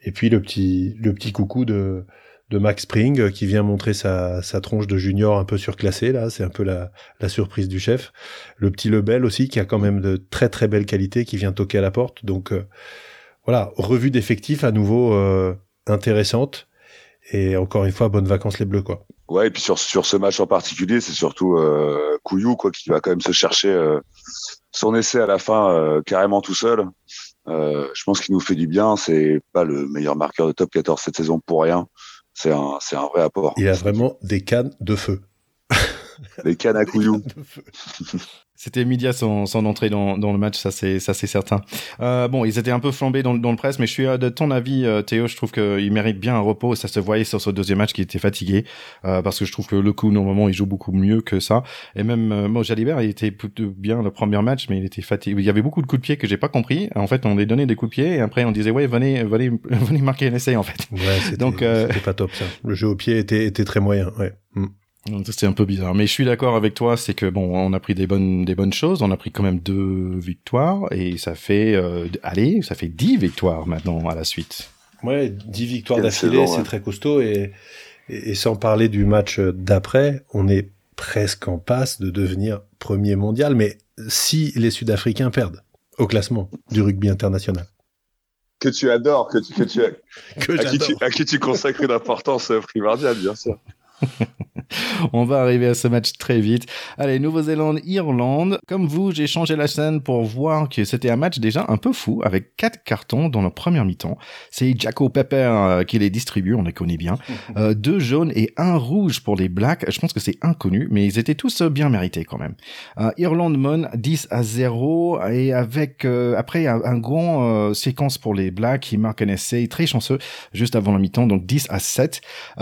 [0.03, 2.05] Et puis le petit le petit coucou de
[2.51, 6.11] de Max Spring euh, qui vient montrer sa, sa tronche de junior un peu surclassée
[6.11, 8.13] là, c'est un peu la, la surprise du chef.
[8.57, 11.53] Le petit Lebel aussi qui a quand même de très très belles qualités qui vient
[11.53, 12.25] toquer à la porte.
[12.25, 12.67] Donc euh,
[13.51, 15.57] voilà, revue d'effectifs à nouveau euh,
[15.89, 16.69] intéressante
[17.33, 19.05] et encore une fois bonnes vacances les bleus quoi.
[19.29, 22.91] Ouais, et puis sur sur ce match en particulier, c'est surtout euh, Couillou quoi qui
[22.91, 23.99] va quand même se chercher euh,
[24.71, 26.85] son essai à la fin euh, carrément tout seul.
[27.49, 28.95] Je pense qu'il nous fait du bien.
[28.95, 31.89] C'est pas le meilleur marqueur de top 14 cette saison pour rien.
[32.35, 33.55] C'est un c'est un vrai apport.
[33.57, 35.23] Il a vraiment des cannes de feu.
[36.45, 37.21] des cannes à couillou.
[38.63, 41.63] C'était immédiat son, son entrée dans, dans le match, ça c'est ça c'est certain.
[42.01, 44.19] Euh, bon, ils étaient un peu flambés dans, dans le presse, mais je suis euh,
[44.19, 45.29] de ton avis, euh, Théo.
[45.29, 46.75] Je trouve qu'il mérite bien un repos.
[46.75, 48.67] Ça se voyait sur ce deuxième match qu'il était fatigué,
[49.07, 51.63] euh, parce que je trouve que le coup normalement il joue beaucoup mieux que ça.
[51.97, 55.01] Et même euh, moi, Jalibert, il était plutôt bien le premier match, mais il était
[55.01, 55.41] fatigué.
[55.41, 56.91] Il y avait beaucoup de coups de pied que j'ai pas compris.
[56.95, 59.25] En fait, on les donnait des coups de pied et après on disait ouais venez
[59.25, 60.87] venez venez marquer un essai en fait.
[60.93, 62.45] Ouais, Donc c'était pas top ça.
[62.63, 64.11] Le jeu au pied était était très moyen.
[64.19, 64.35] Ouais.
[64.55, 64.67] Mm.
[65.07, 67.81] C'est un peu bizarre, mais je suis d'accord avec toi, c'est que bon, on a
[67.81, 71.35] pris des bonnes des bonnes choses, on a pris quand même deux victoires et ça
[71.35, 74.71] fait euh, allez, ça fait dix victoires maintenant à la suite.
[75.03, 77.53] Ouais, dix victoires d'affilée, c'est très costaud et,
[78.11, 83.55] et, sans parler du match d'après, on est presque en passe de devenir premier mondial,
[83.55, 85.63] mais si les Sud-Africains perdent
[85.97, 87.67] au classement du rugby international.
[88.59, 89.81] Que tu adores, que tu, que tu,
[90.41, 93.59] que à, qui tu, à qui tu consacres une importance primordiale, bien sûr.
[95.13, 96.67] On va arriver à ce match très vite.
[96.99, 98.59] Allez, Nouvelle-Zélande, Irlande.
[98.67, 101.93] Comme vous, j'ai changé la scène pour voir que c'était un match déjà un peu
[101.93, 104.19] fou avec quatre cartons dans la première mi-temps.
[104.51, 107.17] C'est Jacko Pepper euh, qui les distribue, on les connaît bien.
[107.57, 109.85] Euh, deux jaunes et un rouge pour les Blacks.
[109.91, 112.55] Je pense que c'est inconnu, mais ils étaient tous bien mérités quand même.
[112.99, 116.05] Euh, Irlande Mon 10 à 0 et avec
[116.37, 120.19] après un, grand séquence pour les Blacks qui marquent un essai très chanceux
[120.53, 122.21] juste avant la mi-temps, donc 10 à 7.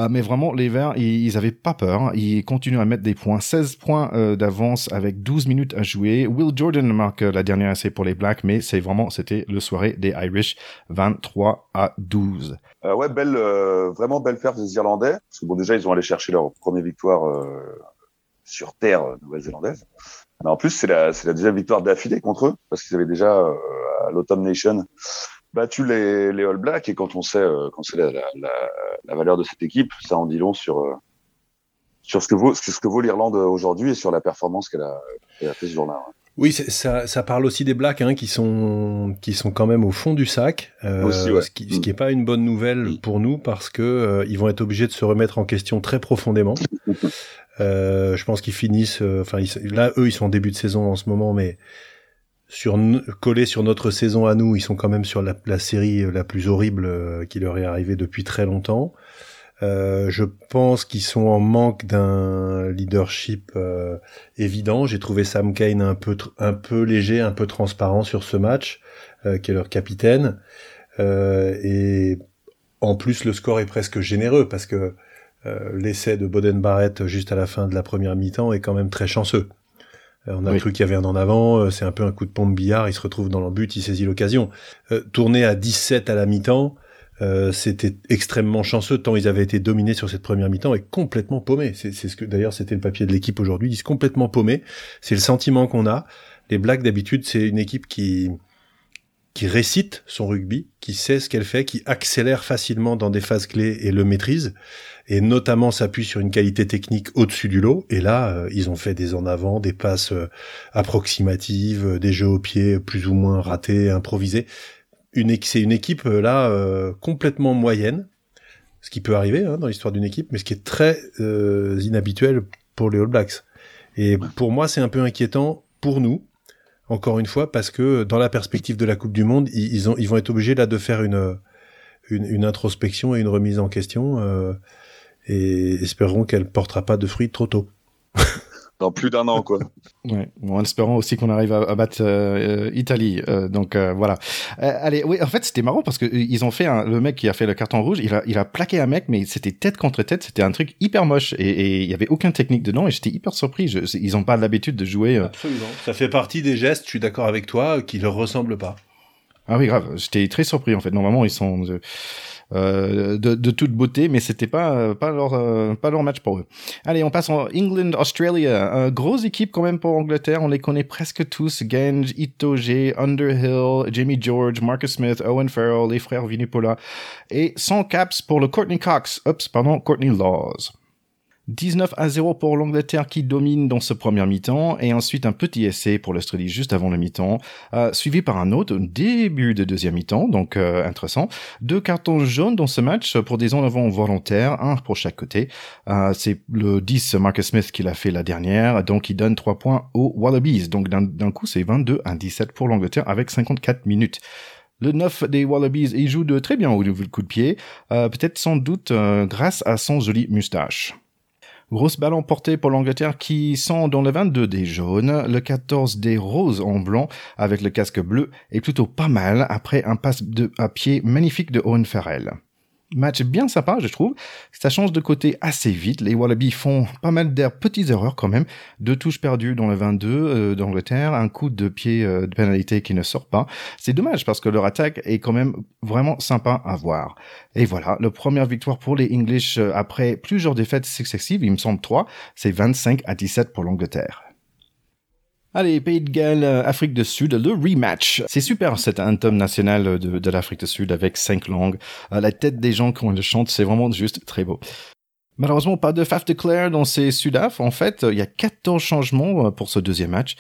[0.08, 2.02] mais vraiment les Verts, ils, ils avaient pas peur.
[2.02, 2.12] Hein.
[2.14, 3.40] Ils continuent à mettre des points.
[3.40, 6.26] 16 points euh, d'avance avec 12 minutes à jouer.
[6.26, 9.60] Will Jordan marque euh, la dernière essai pour les Blacks, mais c'est vraiment, c'était le
[9.60, 10.56] soirée des Irish,
[10.88, 12.56] 23 à 12.
[12.84, 15.12] Euh, ouais, belle, vraiment belle perte des Irlandais.
[15.12, 17.46] Parce que bon, déjà, ils ont allé chercher leur première victoire
[18.44, 19.84] sur terre nouvelle-zélandaise.
[20.44, 24.42] En plus, c'est la, deuxième victoire d'affilée contre eux, parce qu'ils avaient déjà à l'Autumn
[24.42, 24.84] Nation
[25.52, 26.88] battu les, All Blacks.
[26.88, 30.38] Et quand on sait, quand c'est la, la, valeur de cette équipe, ça en dit
[30.38, 31.00] long sur
[32.08, 35.00] sur ce que vaut, ce que vaut l'Irlande aujourd'hui et sur la performance qu'elle a,
[35.42, 36.00] a, fait ce jour-là.
[36.38, 39.90] Oui, ça, ça, parle aussi des Blacks hein, qui sont qui sont quand même au
[39.90, 41.42] fond du sac, euh, aussi, ouais.
[41.42, 42.98] ce qui ce qui est pas une bonne nouvelle mm.
[42.98, 45.98] pour nous parce que euh, ils vont être obligés de se remettre en question très
[45.98, 46.54] profondément.
[47.60, 50.90] euh, je pense qu'ils finissent, euh, enfin là eux ils sont en début de saison
[50.90, 51.58] en ce moment, mais
[52.48, 52.78] sur
[53.20, 56.24] collés sur notre saison à nous, ils sont quand même sur la, la série la
[56.24, 58.94] plus horrible euh, qui leur est arrivée depuis très longtemps.
[59.62, 63.98] Euh, je pense qu'ils sont en manque d'un leadership euh,
[64.36, 64.86] évident.
[64.86, 68.80] J'ai trouvé Sam Kane un peu un peu léger, un peu transparent sur ce match,
[69.26, 70.38] euh, qui est leur capitaine.
[70.98, 72.18] et
[72.80, 74.94] en plus, le score est presque généreux parce que
[75.74, 78.90] l'essai de Boden Barrett juste à la fin de la première mi-temps est quand même
[78.90, 79.48] très chanceux.
[80.26, 82.30] On a cru qu'il y avait un en avant, c'est un peu un coup de
[82.30, 84.50] pompe billard, il se retrouve dans le but, il saisit l'occasion.
[85.12, 86.76] tourner à 17 à la mi-temps,
[87.20, 91.40] euh, c'était extrêmement chanceux tant ils avaient été dominés sur cette première mi-temps et complètement
[91.40, 91.72] paumés.
[91.74, 93.70] C'est ce que d'ailleurs c'était le papier de l'équipe aujourd'hui.
[93.70, 94.62] Ils sont complètement paumés.
[95.00, 96.06] C'est le sentiment qu'on a.
[96.50, 98.30] Les Blacks d'habitude c'est une équipe qui
[99.38, 103.46] qui récite son rugby, qui sait ce qu'elle fait, qui accélère facilement dans des phases
[103.46, 104.52] clés et le maîtrise,
[105.06, 107.86] et notamment s'appuie sur une qualité technique au-dessus du lot.
[107.88, 110.28] Et là, euh, ils ont fait des en avant, des passes euh,
[110.72, 114.46] approximatives, des jeux au pied plus ou moins ratés, improvisés
[115.20, 118.08] une, c'est une équipe euh, là euh, complètement moyenne,
[118.80, 121.78] ce qui peut arriver hein, dans l'histoire d'une équipe, mais ce qui est très euh,
[121.82, 122.42] inhabituel
[122.76, 123.44] pour les All Blacks.
[123.96, 126.24] Et pour moi, c'est un peu inquiétant pour nous,
[126.88, 129.96] encore une fois, parce que dans la perspective de la Coupe du Monde, ils, ont,
[129.98, 131.38] ils vont être obligés là de faire une,
[132.08, 134.52] une, une introspection et une remise en question, euh,
[135.26, 137.68] et espérons qu'elle portera pas de fruits trop tôt.
[138.80, 139.58] dans plus d'un an, quoi.
[140.04, 143.20] Ouais, en espérant aussi qu'on arrive à, battre euh, Italie.
[143.28, 144.16] Euh, donc euh, voilà.
[144.56, 147.28] allez, oui, en fait, c'était marrant parce que ils ont fait un, le mec qui
[147.28, 149.76] a fait le carton rouge, il a, il a plaqué un mec, mais c'était tête
[149.76, 152.90] contre tête, c'était un truc hyper moche et il y avait aucune technique dedans et
[152.90, 153.68] j'étais hyper surpris.
[153.68, 155.18] Je, ils ont pas l'habitude de jouer.
[155.18, 155.66] Absolument.
[155.84, 156.84] Ça fait partie des gestes.
[156.84, 158.76] Je suis d'accord avec toi, qui leur ressemblent pas.
[159.48, 159.96] Ah oui, grave.
[159.96, 160.90] J'étais très surpris en fait.
[160.90, 161.80] Normalement, ils sont euh,
[162.52, 166.46] de, de, toute beauté, mais c'était pas pas leur euh, pas leur match pour eux.
[166.86, 168.74] Allez, on passe en England, Australia.
[168.74, 170.42] Euh, grosse équipe quand même pour Angleterre.
[170.42, 171.62] On les connaît presque tous.
[171.68, 176.76] Genge, Itoge, Underhill, Jamie George, Marcus Smith, Owen Farrell, les frères Vinipola
[177.30, 179.20] et 100 caps pour le Courtney Cox.
[179.26, 180.77] Oups, pardon, Courtney Laws.
[181.48, 185.64] 19 à 0 pour l'Angleterre qui domine dans ce premier mi-temps et ensuite un petit
[185.64, 187.38] essai pour l'Australie juste avant le mi-temps,
[187.72, 191.28] euh, suivi par un autre début de deuxième mi-temps, donc euh, intéressant.
[191.62, 195.48] Deux cartons jaunes dans ce match pour des en avant volontaires, un pour chaque côté.
[195.88, 199.58] Euh, c'est le 10 Marcus Smith qui l'a fait la dernière, donc il donne 3
[199.58, 200.68] points aux Wallabies.
[200.68, 204.20] Donc d'un coup c'est 22 à 17 pour l'Angleterre avec 54 minutes.
[204.80, 207.56] Le 9 des Wallabies, il joue de très bien au coup de pied,
[207.88, 210.94] peut-être sans doute grâce à son joli moustache.
[211.70, 216.16] Grosse balle emportée pour l'Angleterre qui sent dans le 22 des jaunes, le 14 des
[216.16, 220.50] roses en blanc avec le casque bleu est plutôt pas mal après un passe de,
[220.56, 222.32] à pied magnifique de Owen Farrell.
[222.94, 224.14] Match bien sympa, je trouve.
[224.50, 226.00] Ça change de côté assez vite.
[226.00, 228.46] Les Wallabies font pas mal d'air petites erreurs quand même.
[228.80, 232.80] Deux touches perdues dans le 22 euh, d'Angleterre, un coup de pied euh, de pénalité
[232.80, 233.46] qui ne sort pas.
[233.76, 237.14] C'est dommage parce que leur attaque est quand même vraiment sympa à voir.
[237.54, 241.58] Et voilà, la première victoire pour les English euh, après plusieurs défaites successives, il me
[241.58, 244.27] semble trois, c'est 25 à 17 pour l'Angleterre.
[245.54, 248.22] Allez, Pays de Galles, euh, Afrique du Sud, le rematch.
[248.28, 251.78] C'est super cet anthem national de, l'Afrique du Sud avec cinq langues.
[252.12, 254.60] Euh, la tête des gens quand ils le chantent, c'est vraiment juste très beau.
[255.38, 257.60] Malheureusement, pas de Faf de Claire dans ces Sudaf.
[257.60, 260.36] En fait, il y a 14 changements euh, pour ce deuxième match.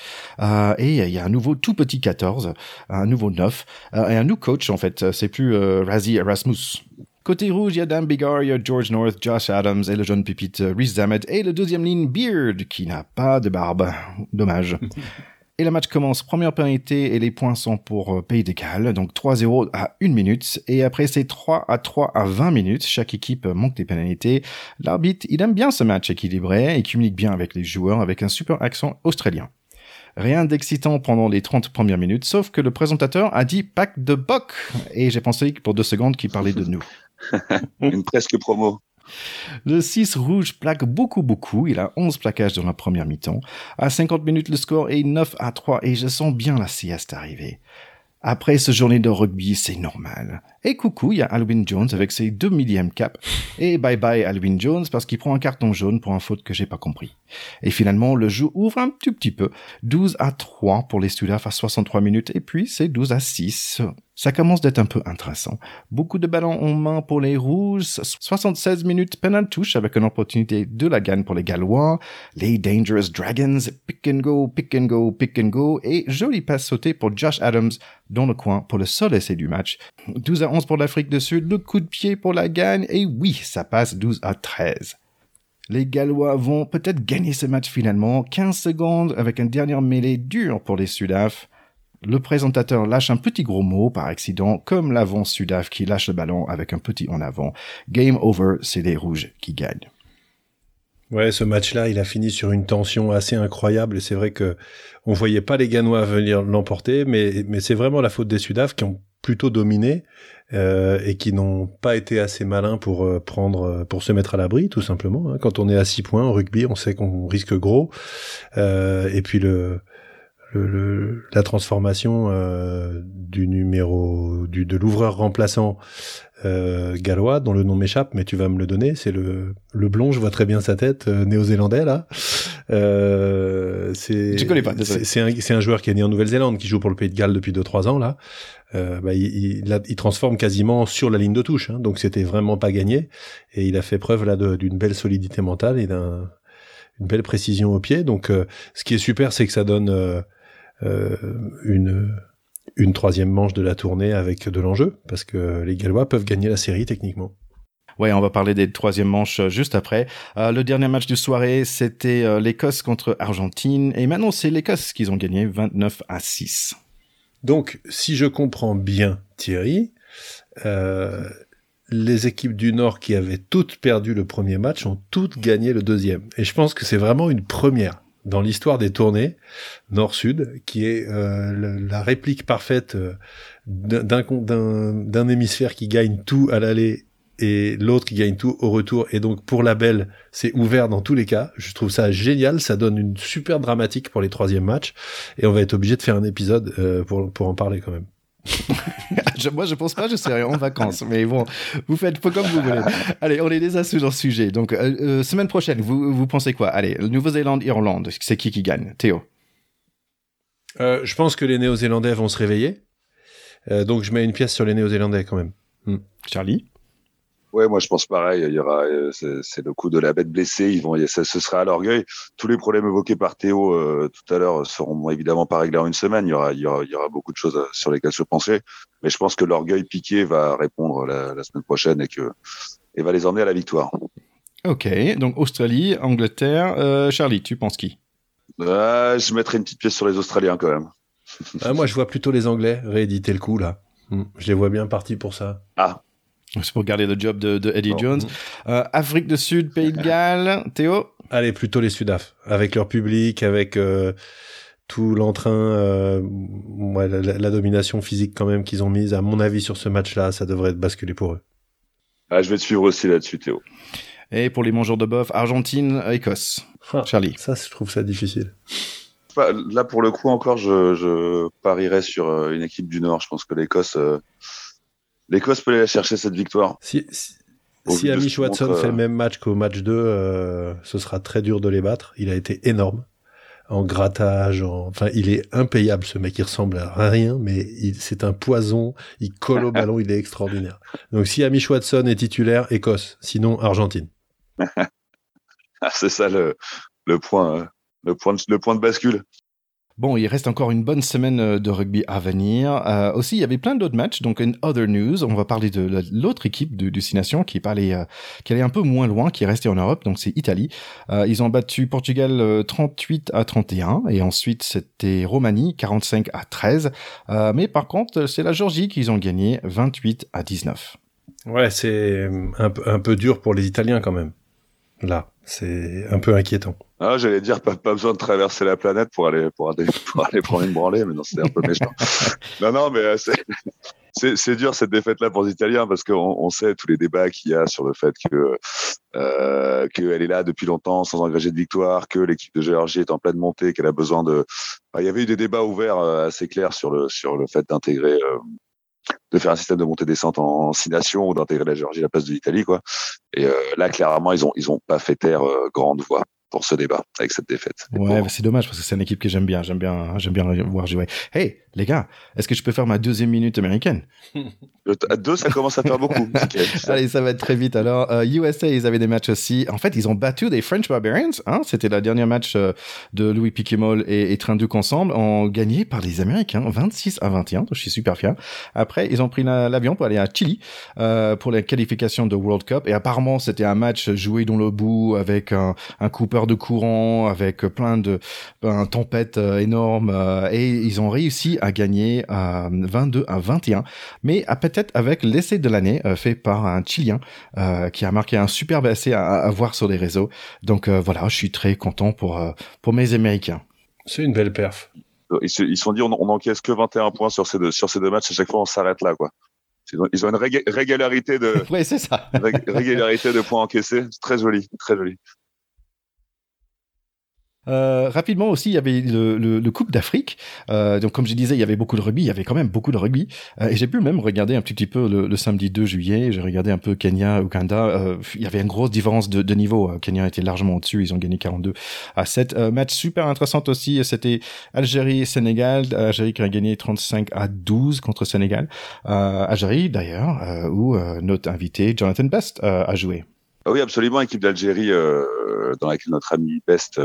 [0.78, 2.52] Et il y a un nouveau tout petit 14,
[2.88, 5.12] un nouveau 9, euh, et un nouveau coach, en fait.
[5.12, 6.82] C'est plus euh, Razi Erasmus.
[7.28, 9.96] Côté rouge, il y a Dan Bigar, il y a George North, Josh Adams et
[9.96, 13.92] le jeune pépite Rhys Zamet et le deuxième ligne Beard qui n'a pas de barbe.
[14.32, 14.78] Dommage.
[15.58, 16.22] Et le match commence.
[16.22, 18.94] Première pénalité et les points sont pour euh, Pays de Galles.
[18.94, 20.62] Donc 3-0 à 1 minute.
[20.68, 22.86] Et après c'est 3 à 3 à 20 minutes.
[22.86, 24.42] Chaque équipe manque des pénalités.
[24.80, 28.28] L'arbitre, il aime bien ce match équilibré et communique bien avec les joueurs avec un
[28.28, 29.50] super accent australien.
[30.16, 34.14] Rien d'excitant pendant les 30 premières minutes, sauf que le présentateur a dit pack de
[34.14, 34.52] boc.
[34.94, 36.82] Et j'ai pensé pour deux secondes qu'il parlait de nous.
[37.80, 38.80] Une presque promo.
[39.64, 41.66] Le 6 rouge plaque beaucoup, beaucoup.
[41.66, 43.40] Il a 11 plaquages dans la première mi-temps.
[43.78, 47.12] À 50 minutes, le score est 9 à 3 et je sens bien la sieste
[47.12, 47.60] arriver.
[48.20, 50.42] Après ce journée de rugby, c'est normal.
[50.64, 53.16] Et coucou, il y a Alwyn Jones avec ses deux millièmes cap.
[53.60, 56.52] Et bye bye Alwyn Jones parce qu'il prend un carton jaune pour un faute que
[56.52, 57.14] j'ai pas compris.
[57.62, 59.50] Et finalement, le jeu ouvre un tout petit peu.
[59.84, 63.82] 12 à 3 pour les Sudaf à 63 minutes et puis c'est 12 à 6
[64.18, 65.60] ça commence d'être un peu intéressant.
[65.92, 70.66] Beaucoup de ballons en main pour les Rouges, 76 minutes penalty touche avec une opportunité
[70.66, 72.00] de la gagne pour les Gallois,
[72.34, 76.66] les Dangerous Dragons, pick and go, pick and go, pick and go, et jolie passe
[76.66, 77.70] sautée pour Josh Adams
[78.10, 79.78] dans le coin pour le seul essai du match.
[80.08, 83.06] 12 à 11 pour l'Afrique du Sud, le coup de pied pour la gagne, et
[83.06, 84.96] oui, ça passe 12 à 13.
[85.68, 90.60] Les Gallois vont peut-être gagner ce match finalement, 15 secondes avec une dernière mêlée dure
[90.60, 91.48] pour les Sudaf.
[92.06, 96.14] Le présentateur lâche un petit gros mot par accident, comme l'avant Sudaf qui lâche le
[96.14, 97.52] ballon avec un petit en avant.
[97.88, 99.90] Game over, c'est les rouges qui gagnent.
[101.10, 104.56] Ouais, ce match-là, il a fini sur une tension assez incroyable et c'est vrai que
[105.06, 108.74] on voyait pas les Ganois venir l'emporter, mais mais c'est vraiment la faute des Sudaf
[108.74, 110.04] qui ont plutôt dominé
[110.54, 114.34] euh, et qui n'ont pas été assez malins pour euh, prendre euh, pour se mettre
[114.34, 115.30] à l'abri tout simplement.
[115.30, 115.38] Hein.
[115.38, 117.90] Quand on est à 6 points en rugby, on sait qu'on risque gros.
[118.56, 119.80] Et puis le
[120.52, 125.76] le, le, la transformation euh, du numéro du, de l'ouvreur remplaçant
[126.44, 128.94] euh, gallois dont le nom m'échappe mais tu vas me le donner.
[128.94, 132.06] C'est le le blond je vois très bien sa tête euh, néo-zélandais là.
[132.70, 136.80] Euh, c'est connais pas c'est un, un joueur qui est né en Nouvelle-Zélande qui joue
[136.80, 138.16] pour le Pays de Galles depuis 2-3 ans là.
[138.74, 142.22] Euh, bah, il, il, il, transforme quasiment sur la ligne de touche hein, donc c'était
[142.22, 143.08] vraiment pas gagné.
[143.54, 146.30] Et il a fait preuve là d'une belle solidité mentale et d'un
[147.00, 148.04] une belle précision au pied.
[148.04, 150.24] Donc euh, ce qui est super c'est que ça donne
[150.82, 152.14] une
[152.76, 156.48] une troisième manche de la tournée avec de l'enjeu parce que les Gallois peuvent gagner
[156.48, 157.34] la série techniquement.
[157.98, 160.06] Ouais, on va parler des troisième manches euh, juste après.
[160.36, 163.92] Euh, le dernier match du soirée, c'était euh, l'Écosse contre Argentine.
[163.96, 166.76] Et maintenant, c'est l'Écosse qui ont gagné 29 à 6.
[167.42, 169.92] Donc, si je comprends bien, Thierry,
[170.64, 171.28] euh,
[171.90, 175.82] les équipes du Nord qui avaient toutes perdu le premier match ont toutes gagné le
[175.82, 176.22] deuxième.
[176.36, 179.36] Et je pense que c'est vraiment une première dans l'histoire des tournées
[179.90, 183.14] nord-sud, qui est euh, la réplique parfaite euh,
[183.66, 187.04] d'un hémisphère qui gagne tout à l'aller
[187.38, 189.06] et l'autre qui gagne tout au retour.
[189.12, 191.52] Et donc pour la belle, c'est ouvert dans tous les cas.
[191.56, 192.60] Je trouve ça génial.
[192.60, 194.94] Ça donne une super dramatique pour les troisièmes matchs.
[195.38, 197.92] Et on va être obligé de faire un épisode euh, pour, pour en parler quand
[197.92, 198.06] même.
[199.38, 201.02] Je, moi, je pense pas, je serai en vacances.
[201.02, 201.44] Mais bon,
[201.86, 202.80] vous faites pas comme vous voulez.
[203.20, 204.50] Allez, on est déjà sur le sujet.
[204.50, 206.68] Donc, euh, euh, semaine prochaine, vous, vous pensez quoi?
[206.68, 208.94] Allez, Nouvelle-Zélande, Irlande, c'est qui qui gagne?
[208.98, 209.22] Théo
[210.80, 212.82] euh, Je pense que les Néo-Zélandais vont se réveiller.
[213.70, 215.52] Euh, donc, je mets une pièce sur les Néo-Zélandais quand même.
[215.86, 215.98] Hmm.
[216.26, 216.66] Charlie
[217.52, 218.42] Ouais, moi je pense pareil.
[218.42, 219.10] Il y aura, euh,
[219.42, 220.70] c'est le coup de la bête blessée.
[220.72, 222.04] Ils vont, ça, ce sera à l'orgueil.
[222.36, 225.86] Tous les problèmes évoqués par Théo euh, tout à l'heure seront évidemment pas réglés en
[225.86, 226.26] une semaine.
[226.26, 228.22] Il y aura, il y aura, il y aura beaucoup de choses sur lesquelles se
[228.22, 228.60] penser.
[229.02, 232.30] Mais je pense que l'orgueil piqué va répondre la, la, semaine prochaine et que
[232.94, 233.90] et va les emmener à la victoire.
[234.66, 236.74] Ok, donc Australie, Angleterre.
[236.78, 237.98] Euh, Charlie, tu penses qui?
[238.60, 240.88] Euh, Je mettrai une petite pièce sur les Australiens quand même.
[241.62, 243.80] ah, moi, je vois plutôt les Anglais rééditer le coup là.
[244.10, 244.24] Hmm.
[244.36, 245.62] Je les vois bien partis pour ça.
[245.76, 246.02] Ah,
[246.54, 247.94] c'est pour garder le job de, de Eddie.
[247.98, 248.22] Jones.
[248.68, 253.42] Euh, Afrique du Sud, Pays de Galles, Théo Allez, plutôt les Sudaf, avec leur public,
[253.42, 254.12] avec euh,
[254.86, 259.12] tout l'entrain, euh, ouais, la, la, domination physique quand même qu'ils ont mise.
[259.12, 261.40] À mon avis, sur ce match-là, ça devrait être basculé pour eux.
[262.30, 263.60] Ah, je vais te suivre aussi là-dessus, Théo.
[264.30, 266.66] Et pour les mangeurs de bœuf, Argentine, Écosse.
[266.92, 267.34] Ah, Charlie.
[267.38, 268.54] Ça, je trouve ça difficile.
[269.70, 273.20] Là, pour le coup, encore, je, je parierais sur euh, une équipe du Nord.
[273.20, 274.18] Je pense que l'Écosse, euh,
[275.28, 276.78] l'Écosse peut aller chercher cette victoire.
[276.80, 277.34] Si, si,
[277.86, 281.60] si Amish Watson fait le même match qu'au match 2, euh, ce sera très dur
[281.60, 282.12] de les battre.
[282.16, 283.04] Il a été énorme
[283.68, 286.38] en grattage, enfin, il est impayable ce mec.
[286.38, 288.94] Il ressemble à rien, mais c'est un poison.
[289.20, 290.80] Il colle au ballon, il est extraordinaire.
[291.12, 293.18] Donc, si Amish Watson est titulaire, Écosse.
[293.20, 294.08] Sinon, Argentine.
[295.80, 296.56] Ah, c'est ça le,
[297.06, 297.68] le point,
[298.02, 299.22] le point, le point de bascule.
[299.98, 302.70] Bon, il reste encore une bonne semaine euh, de rugby à venir.
[302.86, 304.22] Euh, aussi, il y avait plein d'autres matchs.
[304.22, 307.18] Donc, une other news, on va parler de l'autre équipe du, du Six
[307.48, 308.04] qui est, allée, euh,
[308.44, 310.04] qui allait un peu moins loin, qui est restée en Europe.
[310.04, 310.68] Donc, c'est Italie.
[311.10, 316.92] Euh, ils ont battu Portugal 38 à 31 et ensuite c'était Roumanie 45 à 13.
[317.54, 320.96] mais par contre, c'est la Géorgie qu'ils ont gagné 28 à 19.
[321.46, 322.28] Ouais, c'est
[322.58, 324.32] un, un peu dur pour les Italiens quand même.
[325.02, 326.76] Là, c'est un peu inquiétant.
[327.00, 330.26] Ah, j'allais dire pas, pas besoin de traverser la planète pour aller pour aller, pour
[330.26, 331.92] aller prendre une branlée, mais non, c'est un peu méchant.
[332.60, 336.36] non, non, mais euh, c'est c'est dur cette défaite là pour les Italiens parce qu'on
[336.38, 338.58] on sait tous les débats qu'il y a sur le fait que
[339.16, 343.10] euh, qu'elle est là depuis longtemps sans engager de victoire, que l'équipe de Géorgie est
[343.10, 344.44] en pleine montée, qu'elle a besoin de.
[344.98, 347.66] il y avait eu des débats ouverts euh, assez clairs sur le sur le fait
[347.68, 348.14] d'intégrer.
[348.14, 348.38] Euh,
[349.32, 352.08] de faire un système de montée-descente en six nations ou d'intégrer la Géorgie à la
[352.08, 352.80] place de l'Italie, quoi.
[353.34, 355.42] Et euh, là, clairement, ils ont ils ont pas fait taire
[355.72, 357.86] grande voix pour ce débat avec cette défaite.
[357.92, 360.44] Ouais, c'est dommage parce que c'est une équipe que j'aime bien, j'aime bien, j'aime bien
[360.64, 361.06] voir jouer.
[361.32, 364.02] Hey, les gars, est-ce que je peux faire ma deuxième minute américaine?
[365.10, 366.28] À deux, ça commence à faire beaucoup.
[366.88, 367.76] Allez, ça va être très vite.
[367.76, 369.66] Alors, euh, USA, ils avaient des matchs aussi.
[369.70, 371.30] En fait, ils ont battu des French Barbarians.
[371.46, 372.72] Hein C'était la dernière match euh,
[373.12, 377.60] de Louis Piquemol et, et Trinduc ensemble, en gagné par les Américains, 26 à 21.
[377.60, 378.34] Donc, je suis super fier.
[378.74, 380.58] Après, ils ont pris l'avion pour aller à Chili
[380.98, 382.84] euh, pour la qualification de World Cup.
[382.86, 387.28] Et apparemment, c'était un match joué dans le bout avec un, un Cooper de courant,
[387.28, 388.18] avec plein de
[388.62, 390.10] ben, tempêtes euh, énormes.
[390.10, 393.84] Euh, et ils ont réussi à gagner 22 à 21.
[394.22, 397.20] Mais peut-être avec l'essai de l'année euh, fait par un Chilien
[397.92, 400.28] qui a marqué un superbe essai à, à voir sur les réseaux.
[400.62, 402.40] Donc voilà, je suis très content pour,
[402.82, 403.62] pour mes Américains.
[404.06, 404.90] C'est une belle perf.
[405.42, 408.00] Ils se sont dit on, on encaisse que 21 points sur ces deux, sur ces
[408.00, 408.30] deux matchs.
[408.30, 409.30] À chaque fois, on s'arrête là, quoi.
[410.12, 412.30] Ils ont une régularité de, oui, c'est ça.
[412.66, 414.04] régularité de points encaissés.
[414.10, 415.16] C'est très joli, très joli.
[417.68, 420.38] Euh, rapidement aussi, il y avait le, le, le Coupe d'Afrique.
[420.70, 422.22] Euh, donc comme je disais, il y avait beaucoup de rugby.
[422.22, 423.28] Il y avait quand même beaucoup de rugby.
[423.60, 426.32] Euh, et j'ai pu même regarder un petit, peu le, le, samedi 2 juillet.
[426.32, 427.86] J'ai regardé un peu Kenya, Ouganda.
[427.86, 429.90] Euh, il y avait une grosse différence de, de niveau.
[429.90, 431.02] Euh, Kenya était largement au-dessus.
[431.02, 431.72] Ils ont gagné 42
[432.16, 432.56] à 7.
[432.72, 434.02] match super intéressant aussi.
[434.04, 434.40] C'était
[434.74, 435.86] Algérie-Sénégal.
[435.94, 438.68] Algérie qui a gagné 35 à 12 contre Sénégal.
[439.04, 443.24] Algérie d'ailleurs, où notre invité Jonathan Best a joué.
[443.64, 444.20] Ah oui, absolument.
[444.20, 444.90] Équipe d'Algérie
[445.80, 447.00] dans laquelle notre ami Best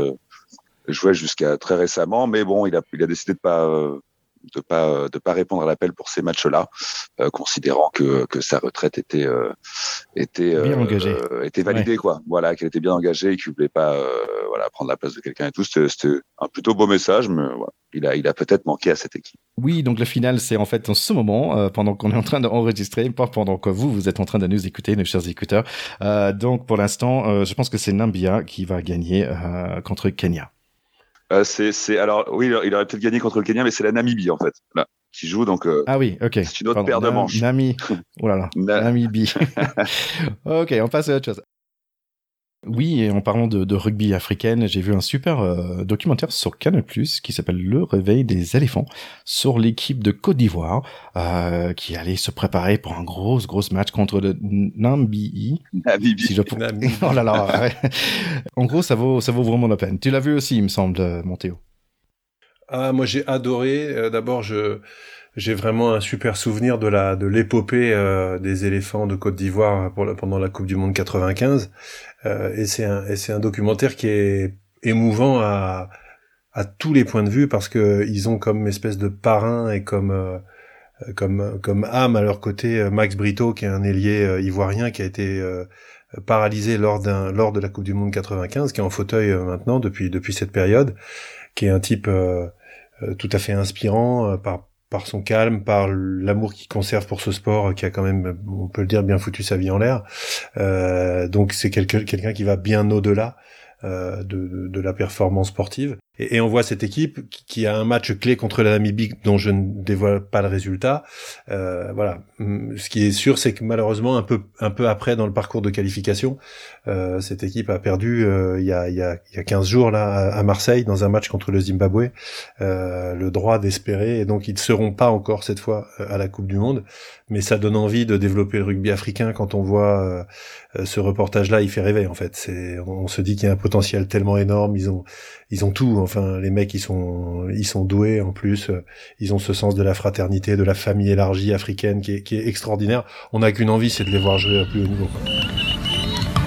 [0.88, 3.98] jouait jusqu'à très récemment, mais bon, il a, il a décidé de pas euh,
[4.54, 6.68] de pas de pas répondre à l'appel pour ces matchs-là,
[7.18, 9.50] euh, considérant que, que sa retraite était euh,
[10.16, 11.16] était bien engagée.
[11.42, 12.20] était validée quoi.
[12.28, 13.96] Voilà, qu'elle était bien engagée et qu'il voulait pas
[14.48, 15.64] voilà prendre la place de quelqu'un et tout.
[15.64, 17.72] C'était un plutôt beau message, mais voilà.
[17.94, 19.40] il a il a peut-être manqué à cette équipe.
[19.56, 22.40] Oui, donc le final c'est en fait en ce moment pendant qu'on est en train
[22.40, 25.64] d'enregistrer, pas pendant que vous vous êtes en train de nous écouter, nos chers écouteurs.
[26.34, 29.26] donc pour l'instant, je pense que c'est Nambia qui va gagner
[29.84, 30.50] contre Kenya.
[31.32, 34.30] Euh, c'est, alors oui, il aurait peut-être gagné contre le Kenya, mais c'est la Namibie
[34.30, 35.66] en fait, là, qui joue donc.
[35.66, 36.40] Euh, ah oui, ok.
[36.44, 37.40] C'est une autre paire de manches.
[38.20, 39.32] Oh là là, Namibie.
[40.44, 41.42] ok, on passe à autre chose.
[42.66, 46.58] Oui, et en parlant de, de rugby africaine, j'ai vu un super euh, documentaire sur
[46.58, 48.86] Canal+, qui s'appelle Le réveil des éléphants,
[49.24, 50.82] sur l'équipe de Côte d'Ivoire,
[51.16, 55.62] euh, qui allait se préparer pour un gros, gros match contre le Namibie.
[55.72, 56.22] Namibie.
[56.22, 56.42] Si je...
[57.02, 57.70] oh là là.
[58.56, 59.98] en gros, ça vaut, ça vaut vraiment la peine.
[59.98, 61.58] Tu l'as vu aussi, il me semble, euh, mon Théo.
[62.68, 64.10] Ah, moi j'ai adoré.
[64.10, 64.80] D'abord, je
[65.36, 69.92] j'ai vraiment un super souvenir de la de l'épopée euh, des éléphants de Côte d'Ivoire
[69.92, 71.66] pendant la Coupe du Monde 95 euh,
[72.24, 75.90] et c'est un un documentaire qui est émouvant à
[76.52, 79.82] à tous les points de vue parce que ils ont comme espèce de parrain et
[79.82, 80.38] comme euh,
[81.16, 85.04] comme comme âme à leur côté Max Brito qui est un ailier ivoirien qui a
[85.04, 85.42] été
[86.26, 89.80] paralysé lors d'un lors de la Coupe du Monde 95 qui est en fauteuil maintenant
[89.80, 90.94] depuis depuis cette période
[91.56, 92.08] qui est un type
[93.18, 97.74] tout à fait inspirant par par son calme, par l'amour qu'il conserve pour ce sport,
[97.74, 100.02] qui a quand même, on peut le dire, bien foutu sa vie en l'air.
[100.56, 103.36] Euh, donc c'est quelqu'un qui va bien au-delà
[103.84, 105.96] euh, de, de, la performance sportive.
[106.18, 109.50] Et, on voit cette équipe qui a un match clé contre la Namibie dont je
[109.50, 111.04] ne dévoile pas le résultat.
[111.50, 112.22] Euh, voilà.
[112.38, 115.32] Hum, ce qui est sûr, c'est que malheureusement, un peu, un peu après dans le
[115.32, 116.38] parcours de qualification,
[116.86, 119.90] euh, cette équipe a perdu euh, il, y a, y a, y a 15 jours
[119.90, 122.10] là à Marseille dans un match contre le Zimbabwe
[122.60, 124.20] euh, le droit d'espérer.
[124.20, 126.84] Et donc ils ne seront pas encore cette fois euh, à la Coupe du Monde.
[127.30, 130.26] Mais ça donne envie de développer le rugby africain quand on voit
[130.84, 131.62] ce reportage-là.
[131.62, 132.50] Il fait rêver en fait.
[132.86, 134.76] On se dit qu'il y a un potentiel tellement énorme.
[134.76, 135.04] Ils ont,
[135.54, 138.70] ils ont tout Enfin, les mecs, ils sont, ils sont doués en plus.
[138.70, 138.84] Euh,
[139.20, 142.36] ils ont ce sens de la fraternité, de la famille élargie africaine qui est, qui
[142.36, 143.04] est extraordinaire.
[143.32, 145.08] On n'a qu'une envie, c'est de les voir jouer à plus haut niveau.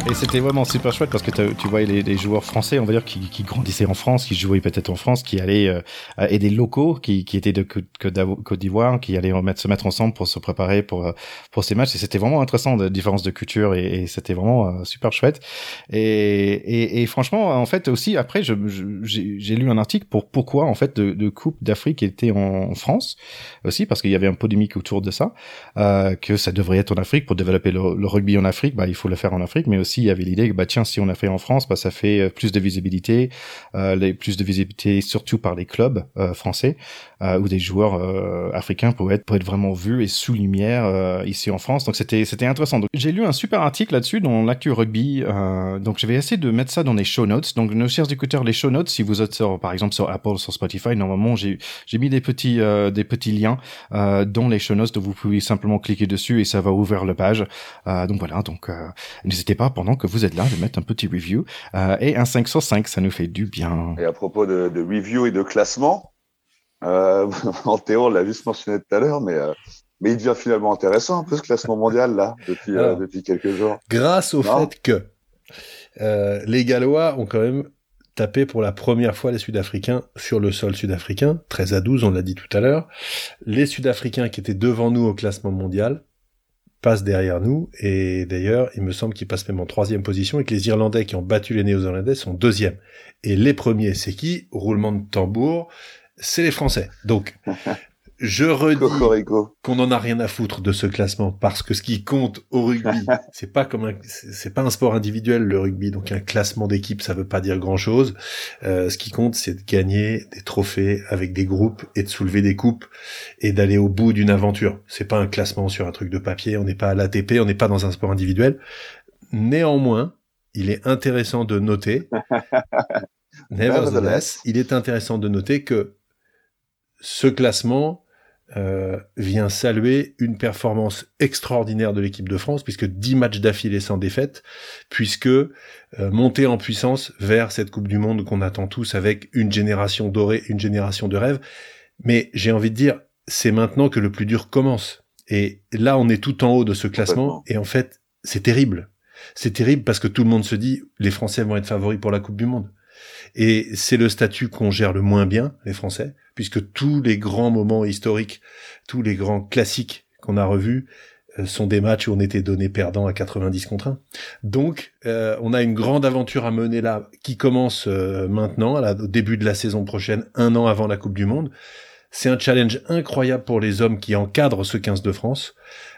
[0.09, 2.93] Et c'était vraiment super chouette parce que tu voyais les, les, joueurs français, on va
[2.93, 6.49] dire, qui, qui, grandissaient en France, qui jouaient peut-être en France, qui allaient euh, des
[6.49, 10.81] locaux qui, qui étaient de Côte d'Ivoire, qui allaient se mettre ensemble pour se préparer
[10.81, 11.11] pour euh,
[11.51, 11.95] pour ces matchs.
[11.95, 15.41] Et c'était vraiment intéressant, de différence de culture, et, et c'était vraiment euh, super chouette.
[15.91, 20.75] Et, et, et, franchement, en fait, aussi après, j'ai lu un article pour pourquoi en
[20.75, 23.17] fait de, de Coupe d'Afrique était en, France
[23.65, 25.33] aussi, parce qu'il y avait un polémique autour de ça,
[25.75, 28.75] euh, que ça devrait être en Afrique pour développer le, le rugby en Afrique.
[28.75, 30.65] Bah, il faut le faire en Afrique, mais aussi il y avait l'idée que bah
[30.65, 33.29] tiens si on a fait en France bah ça fait euh, plus de visibilité
[33.75, 36.77] euh, les, plus de visibilité surtout par les clubs euh, français
[37.23, 40.85] euh, où des joueurs euh, africains pourraient être, pourraient être vraiment vus et sous lumière
[40.85, 41.83] euh, ici en France.
[41.83, 42.79] Donc c'était c'était intéressant.
[42.93, 45.23] J'ai lu un super article là-dessus dans l'actu rugby.
[45.81, 47.55] donc je vais essayer de mettre ça dans les show notes.
[47.55, 50.53] Donc nos chers écouteurs, les show notes, si vous êtes par exemple sur Apple, sur
[50.53, 53.57] Spotify, normalement j'ai j'ai mis des petits des petits liens
[53.91, 54.93] dans les show notes.
[54.93, 57.45] Donc vous pouvez simplement cliquer dessus et ça va ouvrir la page.
[57.87, 58.43] donc voilà.
[58.43, 58.69] Donc
[59.25, 61.45] n'hésitez pas pendant que vous êtes là de mettre un petit review
[61.99, 63.95] et un 5 sur 5, ça nous fait du bien.
[63.97, 66.13] Et à propos de, de review et de classement,
[66.83, 67.29] euh,
[67.65, 69.53] en Théo, on l'a juste mentionné tout à l'heure, mais, euh,
[70.01, 73.51] mais il devient finalement intéressant un peu ce classement mondial là depuis, euh, depuis quelques
[73.51, 73.77] jours.
[73.89, 75.05] Grâce au fait que
[76.01, 77.69] euh, les Gallois ont quand même
[78.15, 82.11] tapé pour la première fois les Sud-Africains sur le sol sud-africain, 13 à 12, on
[82.11, 82.87] l'a dit tout à l'heure.
[83.45, 86.03] Les Sud-Africains qui étaient devant nous au classement mondial
[86.81, 90.43] passent derrière nous, et d'ailleurs, il me semble qu'ils passent même en troisième position, et
[90.43, 92.77] que les Irlandais qui ont battu les Néo-Zélandais sont deuxième.
[93.23, 94.47] Et les premiers, c'est qui?
[94.51, 95.69] Roulement de tambour,
[96.17, 96.89] c'est les Français.
[97.05, 97.37] Donc,
[98.19, 99.23] je redis
[99.61, 102.65] qu'on n'en a rien à foutre de ce classement parce que ce qui compte au
[102.65, 106.67] rugby, c'est pas comme un, c'est pas un sport individuel le rugby, donc un classement
[106.67, 108.15] d'équipe ça veut pas dire grand chose.
[108.63, 112.41] Euh, ce qui compte, c'est de gagner des trophées avec des groupes et de soulever
[112.41, 112.85] des coupes
[113.39, 114.79] et d'aller au bout d'une aventure.
[114.87, 117.45] C'est pas un classement sur un truc de papier, on n'est pas à l'ATP, on
[117.45, 118.59] n'est pas dans un sport individuel.
[119.31, 120.15] Néanmoins,
[120.55, 122.09] il est intéressant de noter,
[123.51, 125.97] nevertheless, il est intéressant de noter que
[126.99, 128.03] ce classement
[128.55, 133.97] euh, vient saluer une performance extraordinaire de l'équipe de France, puisque 10 matchs d'affilée sans
[133.97, 134.41] défaite,
[134.89, 135.49] puisque euh,
[136.11, 140.43] monter en puissance vers cette Coupe du Monde qu'on attend tous avec une génération dorée,
[140.47, 141.39] une génération de rêve.
[142.05, 145.03] Mais j'ai envie de dire, c'est maintenant que le plus dur commence.
[145.27, 148.89] Et là, on est tout en haut de ce classement, et en fait, c'est terrible.
[149.35, 152.11] C'est terrible parce que tout le monde se dit, les Français vont être favoris pour
[152.11, 152.71] la Coupe du Monde.
[153.35, 157.49] Et c'est le statut qu'on gère le moins bien, les Français, puisque tous les grands
[157.49, 158.41] moments historiques,
[158.87, 160.87] tous les grands classiques qu'on a revus,
[161.39, 163.99] euh, sont des matchs où on était donné perdant à 90 contre 1.
[164.43, 168.93] Donc, euh, on a une grande aventure à mener là, qui commence euh, maintenant, à
[168.93, 171.49] au début de la saison prochaine, un an avant la Coupe du Monde.
[172.11, 175.55] C'est un challenge incroyable pour les hommes qui encadrent ce 15 de France,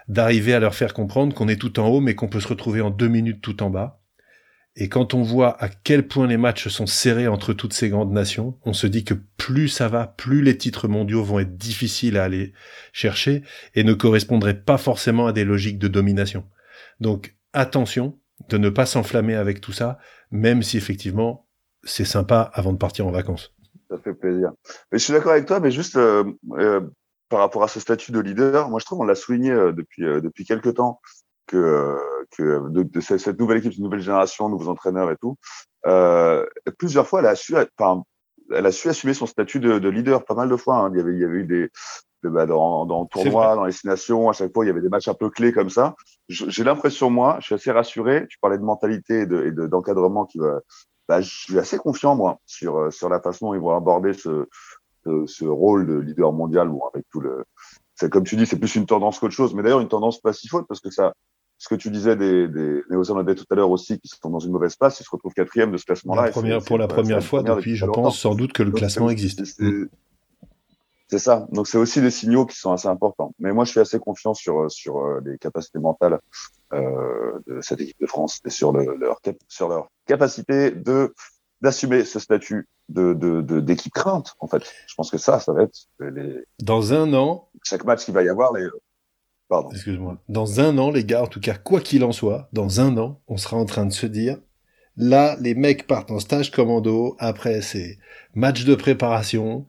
[0.07, 2.79] d'arriver à leur faire comprendre qu'on est tout en haut, mais qu'on peut se retrouver
[2.79, 3.98] en deux minutes tout en bas,
[4.75, 8.11] et quand on voit à quel point les matchs sont serrés entre toutes ces grandes
[8.11, 12.17] nations, on se dit que plus ça va, plus les titres mondiaux vont être difficiles
[12.17, 12.53] à aller
[12.93, 13.43] chercher
[13.75, 16.45] et ne correspondraient pas forcément à des logiques de domination.
[16.99, 19.97] Donc attention de ne pas s'enflammer avec tout ça,
[20.31, 21.47] même si effectivement
[21.83, 23.53] c'est sympa avant de partir en vacances.
[23.89, 24.51] Ça fait plaisir.
[24.91, 26.81] Mais je suis d'accord avec toi, mais juste euh, euh,
[27.27, 30.03] par rapport à ce statut de leader, moi je trouve on l'a souligné euh, depuis
[30.03, 31.01] depuis quelques temps
[31.49, 31.97] que,
[32.31, 35.35] que de, cette nouvelle équipe, une nouvelle génération, nouveaux entraîneurs et tout,
[35.87, 36.45] euh,
[36.77, 38.03] plusieurs fois, elle a su, enfin,
[38.51, 40.77] elle a su assumer son statut de, de leader pas mal de fois.
[40.77, 40.91] Hein.
[40.93, 41.69] Il y avait, il y avait eu des,
[42.23, 44.89] bah, dans, dans le tournoi, dans les nations, à chaque fois, il y avait des
[44.89, 45.95] matchs un peu clés comme ça.
[46.27, 48.27] J'ai l'impression, moi, je suis assez rassuré.
[48.29, 50.59] Tu parlais de mentalité et d'encadrement de, qui va.
[51.07, 54.47] Bah, je suis assez confiant, moi, sur, sur la façon dont ils vont aborder ce,
[55.03, 57.43] ce, ce rôle de leader mondial, bon, avec tout le.
[57.95, 60.31] C'est comme tu dis, c'est plus une tendance qu'autre chose, mais d'ailleurs une tendance pas
[60.31, 61.13] si faute parce que ça,
[61.59, 64.53] ce que tu disais des, des Néo-Zélandais tout à l'heure aussi, qui sont dans une
[64.53, 66.31] mauvaise place, ils se retrouvent quatrième de ce classement-là.
[66.65, 69.43] Pour la première fois depuis, je pense, sans doute que le classement existe.
[71.11, 71.47] C'est ça.
[71.51, 73.33] Donc c'est aussi des signaux qui sont assez importants.
[73.39, 76.19] Mais moi, je suis assez confiant sur sur euh, les capacités mentales
[76.71, 81.15] euh, de cette équipe de France et sur le, leur sur leur capacité de
[81.61, 83.13] d'assumer ce statut de
[83.59, 84.35] d'équipe de, crainte.
[84.39, 86.43] En fait, je pense que ça, ça va être les...
[86.61, 87.49] dans un an.
[87.63, 88.67] Chaque match qu'il va y avoir, les
[89.49, 89.71] Pardon.
[89.71, 90.17] Excuse-moi.
[90.29, 93.19] Dans un an, les gars, en tout cas, quoi qu'il en soit, dans un an,
[93.27, 94.37] on sera en train de se dire,
[94.95, 97.15] là, les mecs partent en stage commando.
[97.19, 97.97] Après, c'est
[98.35, 99.65] match de préparation.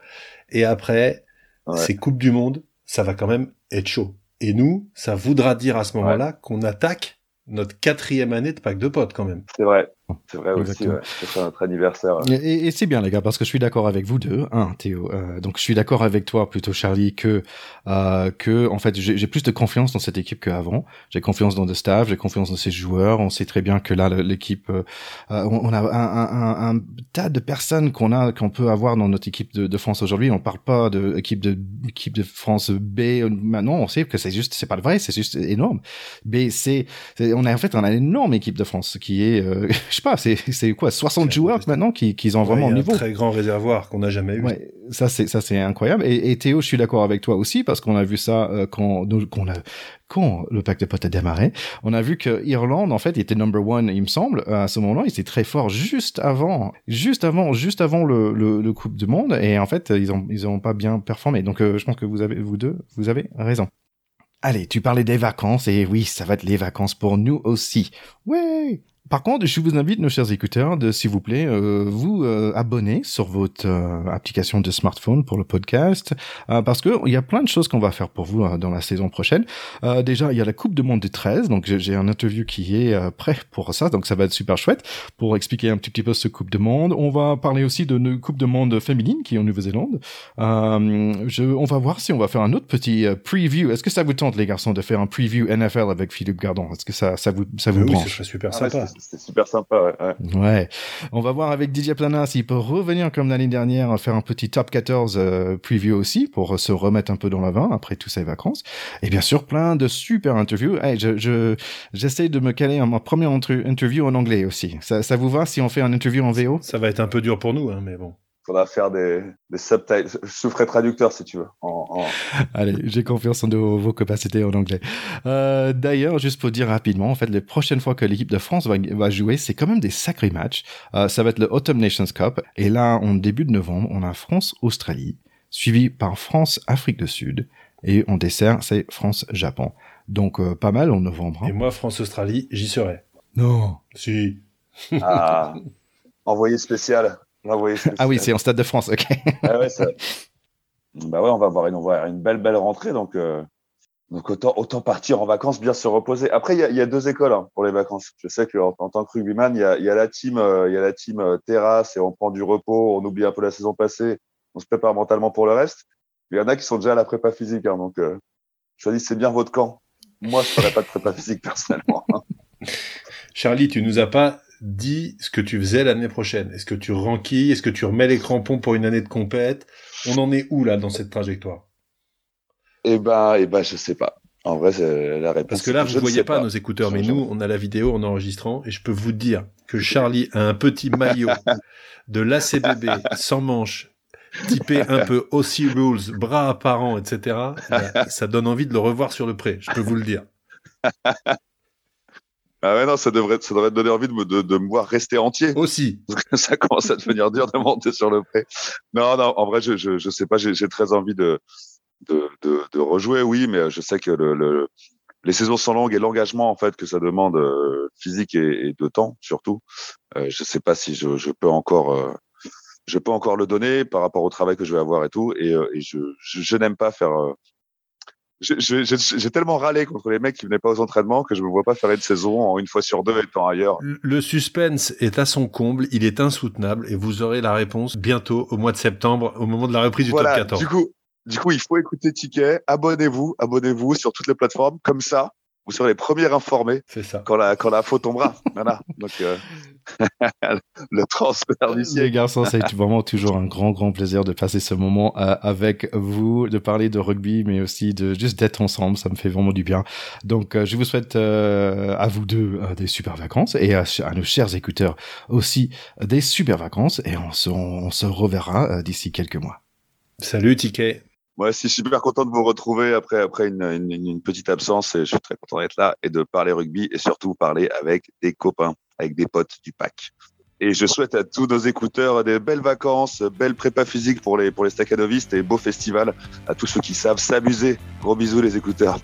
[0.50, 1.24] Et après,
[1.76, 2.62] c'est Coupe du Monde.
[2.84, 4.14] Ça va quand même être chaud.
[4.40, 8.78] Et nous, ça voudra dire à ce moment-là qu'on attaque notre quatrième année de pack
[8.78, 9.44] de potes quand même.
[9.56, 9.90] C'est vrai.
[10.26, 10.98] C'est vrai aussi, ouais.
[11.02, 12.18] c'est notre anniversaire.
[12.30, 15.10] Et, c'est bien les gars, parce que je suis d'accord avec vous deux, hein, Théo.
[15.12, 17.42] Euh, donc je suis d'accord avec toi plutôt, Charlie, que
[17.86, 20.84] euh, que en fait j'ai plus de confiance dans cette équipe qu'avant.
[21.10, 23.20] J'ai confiance dans le staff, j'ai confiance dans ces joueurs.
[23.20, 24.82] On sait très bien que là l'équipe, euh,
[25.30, 26.80] euh on, a un, un, un,
[27.12, 30.30] tas de personnes qu'on a qu'on peut avoir dans notre équipe de, de France aujourd'hui.
[30.30, 31.58] On parle pas de équipe de
[31.88, 33.00] équipe de France B.
[33.30, 35.80] Maintenant, on sait que c'est juste, c'est pas vrai, c'est juste énorme.
[36.24, 36.86] B, c'est,
[37.20, 39.68] on a en fait on a une énorme équipe de France qui est euh,
[40.00, 42.92] sais pas, c'est quoi 60 joueurs maintenant qui, qui ont vraiment ouais, niveau.
[42.92, 44.42] Un très grand réservoir qu'on n'a jamais eu.
[44.42, 46.04] Ouais, ça c'est ça c'est incroyable.
[46.04, 48.66] Et, et, Théo, je suis d'accord avec toi aussi parce qu'on a vu ça euh,
[48.66, 49.54] quand qu'on a
[50.08, 53.34] quand le pacte de potes a démarré, on a vu que Irlande en fait était
[53.34, 57.22] number one, il me semble, à ce moment-là, ils étaient très forts juste avant, juste
[57.22, 60.48] avant, juste avant le, le, le Coupe du Monde, et en fait ils ont ils
[60.48, 61.42] ont pas bien performé.
[61.42, 63.68] Donc euh, je pense que vous avez vous deux, vous avez raison.
[64.42, 67.90] Allez, tu parlais des vacances, et oui, ça va être les vacances pour nous aussi.
[68.26, 72.22] Ouais par contre, je vous invite, nos chers écouteurs, de, s'il vous plaît, euh, vous
[72.22, 76.14] euh, abonner sur votre euh, application de smartphone pour le podcast,
[76.46, 78.80] parce que il y a plein de choses qu'on va faire pour vous dans la
[78.80, 79.44] saison prochaine.
[80.04, 82.76] déjà, il y a la Coupe du Monde des 13, donc j'ai un interview qui
[82.76, 84.84] est prêt pour ça, donc ça va être super chouette
[85.16, 86.94] pour expliquer un petit, petit peu ce Coupe de Monde.
[86.96, 90.00] On va parler aussi de nos Coupe de Monde féminine qui est en Nouvelle-Zélande.
[90.38, 93.70] je, on va voir si on va faire un autre petit preview.
[93.70, 96.68] Est-ce que ça vous tente, les garçons, de faire un preview NFL avec Philippe Gardon?
[96.72, 98.20] Est-ce que ça, ça vous, ça vous oui, branche?
[98.20, 99.94] Oui, super ah sympa c'est super sympa.
[100.00, 100.38] Ouais.
[100.38, 100.68] ouais.
[101.12, 104.50] On va voir avec Didier Plana s'il peut revenir comme l'année dernière, faire un petit
[104.50, 108.12] top 14 euh, preview aussi pour se remettre un peu dans la vin après toutes
[108.12, 108.62] ces vacances.
[109.02, 110.76] Et bien sûr, plein de super interviews.
[110.82, 111.56] Hey, je, je,
[111.92, 114.78] j'essaie de me caler à ma première interview en anglais aussi.
[114.80, 117.08] Ça, ça vous va si on fait un interview en VO Ça va être un
[117.08, 118.14] peu dur pour nous, hein, mais bon
[118.44, 120.18] faudra faire des, des subtitles.
[120.22, 121.48] Je traducteur si tu veux.
[121.60, 122.04] En,
[122.54, 124.80] Allez, j'ai confiance en vos, capacités en anglais.
[125.26, 128.66] Euh, D'ailleurs, juste pour dire rapidement, en fait, les prochaines fois que l'équipe de France
[128.66, 130.64] va, va jouer, c'est quand même des sacrés matchs.
[130.94, 132.40] Euh, ça va être le Autumn Nations Cup.
[132.56, 135.16] Et là, en début de novembre, on a France-Australie,
[135.50, 137.48] suivi par France-Afrique du Sud.
[137.82, 139.72] Et en dessert, c'est France-Japon.
[140.08, 141.44] Donc, euh, pas mal en novembre.
[141.44, 141.48] Hein.
[141.48, 143.00] Et moi, France-Australie, j'y serai.
[143.36, 143.76] Non.
[143.94, 144.38] Si.
[145.00, 145.54] Ah,
[146.24, 147.18] envoyé spécial.
[147.98, 149.06] Ah oui, c'est en Stade de France, ok.
[149.42, 149.86] ah ouais, ça...
[150.94, 153.42] Bah ouais, on va avoir une, une belle, belle rentrée, donc, euh,
[154.10, 156.30] donc autant, autant partir en vacances, bien se reposer.
[156.32, 158.10] Après, il y a, y a, deux écoles hein, pour les vacances.
[158.18, 160.68] Je sais qu'en en tant que rugbyman, il y a, y a la team, euh,
[160.68, 163.30] il y a la team euh, terrasse et on prend du repos, on oublie un
[163.30, 164.18] peu la saison passée,
[164.54, 165.84] on se prépare mentalement pour le reste.
[166.32, 167.96] Il y en a qui sont déjà à la prépa physique, hein, donc
[168.76, 169.80] choisissez bien votre camp.
[170.20, 172.04] Moi, je ferai pas de prépa physique personnellement.
[173.34, 176.52] Charlie, tu nous as pas dis ce que tu faisais l'année prochaine.
[176.52, 179.66] Est-ce que tu renquilles Est-ce que tu remets les crampons pour une année de compète?
[180.06, 181.66] On en est où là dans cette trajectoire?
[182.84, 184.20] Eh ben, eh ben, je sais pas.
[184.44, 185.48] En vrai, c'est la réponse.
[185.48, 187.94] Parce que là, vous ne voyez pas, nos écouteurs, mais nous, on a la vidéo
[187.94, 191.28] en enregistrant et je peux vous dire que Charlie a un petit maillot
[192.08, 193.90] de l'ACBB sans manche,
[194.48, 197.36] typé un peu aussi rules, bras apparents, etc.
[198.08, 199.58] Ça donne envie de le revoir sur le pré.
[199.60, 200.22] Je peux vous le dire.
[202.62, 204.68] Ah ouais, non, ça devrait, ça devrait te donner envie de me, de, de me
[204.68, 205.52] voir rester entier.
[205.56, 206.02] Aussi.
[206.08, 208.44] Parce que ça commence à devenir dur de monter sur le pré.
[208.92, 211.40] Non, non, en vrai, je, je, je sais pas, j'ai très envie de,
[212.08, 214.68] de, de, de, rejouer, oui, mais je sais que le, le
[215.24, 218.74] les saisons sont longues et l'engagement, en fait, que ça demande euh, physique et, et,
[218.78, 219.60] de temps, surtout.
[220.16, 222.14] Euh, je sais pas si je, je peux encore, euh,
[222.86, 225.34] je peux encore le donner par rapport au travail que je vais avoir et tout.
[225.38, 227.12] Et, euh, et je, je, je n'aime pas faire,
[228.40, 231.62] j'ai tellement râlé contre les mecs qui venaient pas aux entraînements que je me vois
[231.62, 233.78] pas faire une saison en une fois sur deux étant ailleurs.
[233.80, 238.46] Le suspense est à son comble, il est insoutenable et vous aurez la réponse bientôt
[238.50, 240.60] au mois de septembre, au moment de la reprise du top 14.
[240.60, 240.90] Du coup,
[241.26, 242.60] du coup, il faut écouter Ticket.
[242.66, 244.78] Abonnez-vous, abonnez-vous sur toutes les plateformes.
[244.82, 245.32] Comme ça,
[245.66, 247.22] vous serez les premiers informés ça.
[247.24, 248.34] quand la quand la faute tombera.
[248.54, 248.80] voilà.
[248.98, 249.36] Donc euh,
[250.90, 254.74] le transfert du Les garçons, c'est vraiment toujours un grand grand plaisir de passer ce
[254.74, 258.96] moment euh, avec vous, de parler de rugby, mais aussi de juste d'être ensemble.
[258.96, 259.84] Ça me fait vraiment du bien.
[260.24, 263.84] Donc euh, je vous souhaite à vous deux des super vacances et à,
[264.14, 264.96] nos chers écouteurs
[265.28, 269.62] aussi des super vacances et on se on se reverra d'ici quelques mois.
[270.18, 271.02] Salut Ticket.
[271.40, 274.94] Moi, je suis super content de vous retrouver après, après une, une, une, petite absence
[274.94, 278.10] et je suis très content d'être là et de parler rugby et surtout parler avec
[278.20, 280.10] des copains, avec des potes du pack.
[280.60, 284.50] Et je souhaite à tous nos écouteurs des belles vacances, belles prépa physiques pour les,
[284.50, 286.12] pour les staccanovistes et beaux festivals.
[286.46, 287.78] À tous ceux qui savent s'amuser.
[288.02, 288.98] Gros bisous les écouteurs.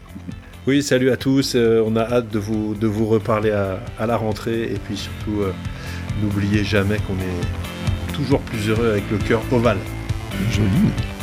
[0.67, 1.55] Oui, salut à tous.
[1.55, 4.65] Euh, on a hâte de vous, de vous reparler à, à la rentrée.
[4.65, 5.55] Et puis surtout, euh,
[6.21, 9.79] n'oubliez jamais qu'on est toujours plus heureux avec le cœur ovale.
[10.51, 11.16] Joli.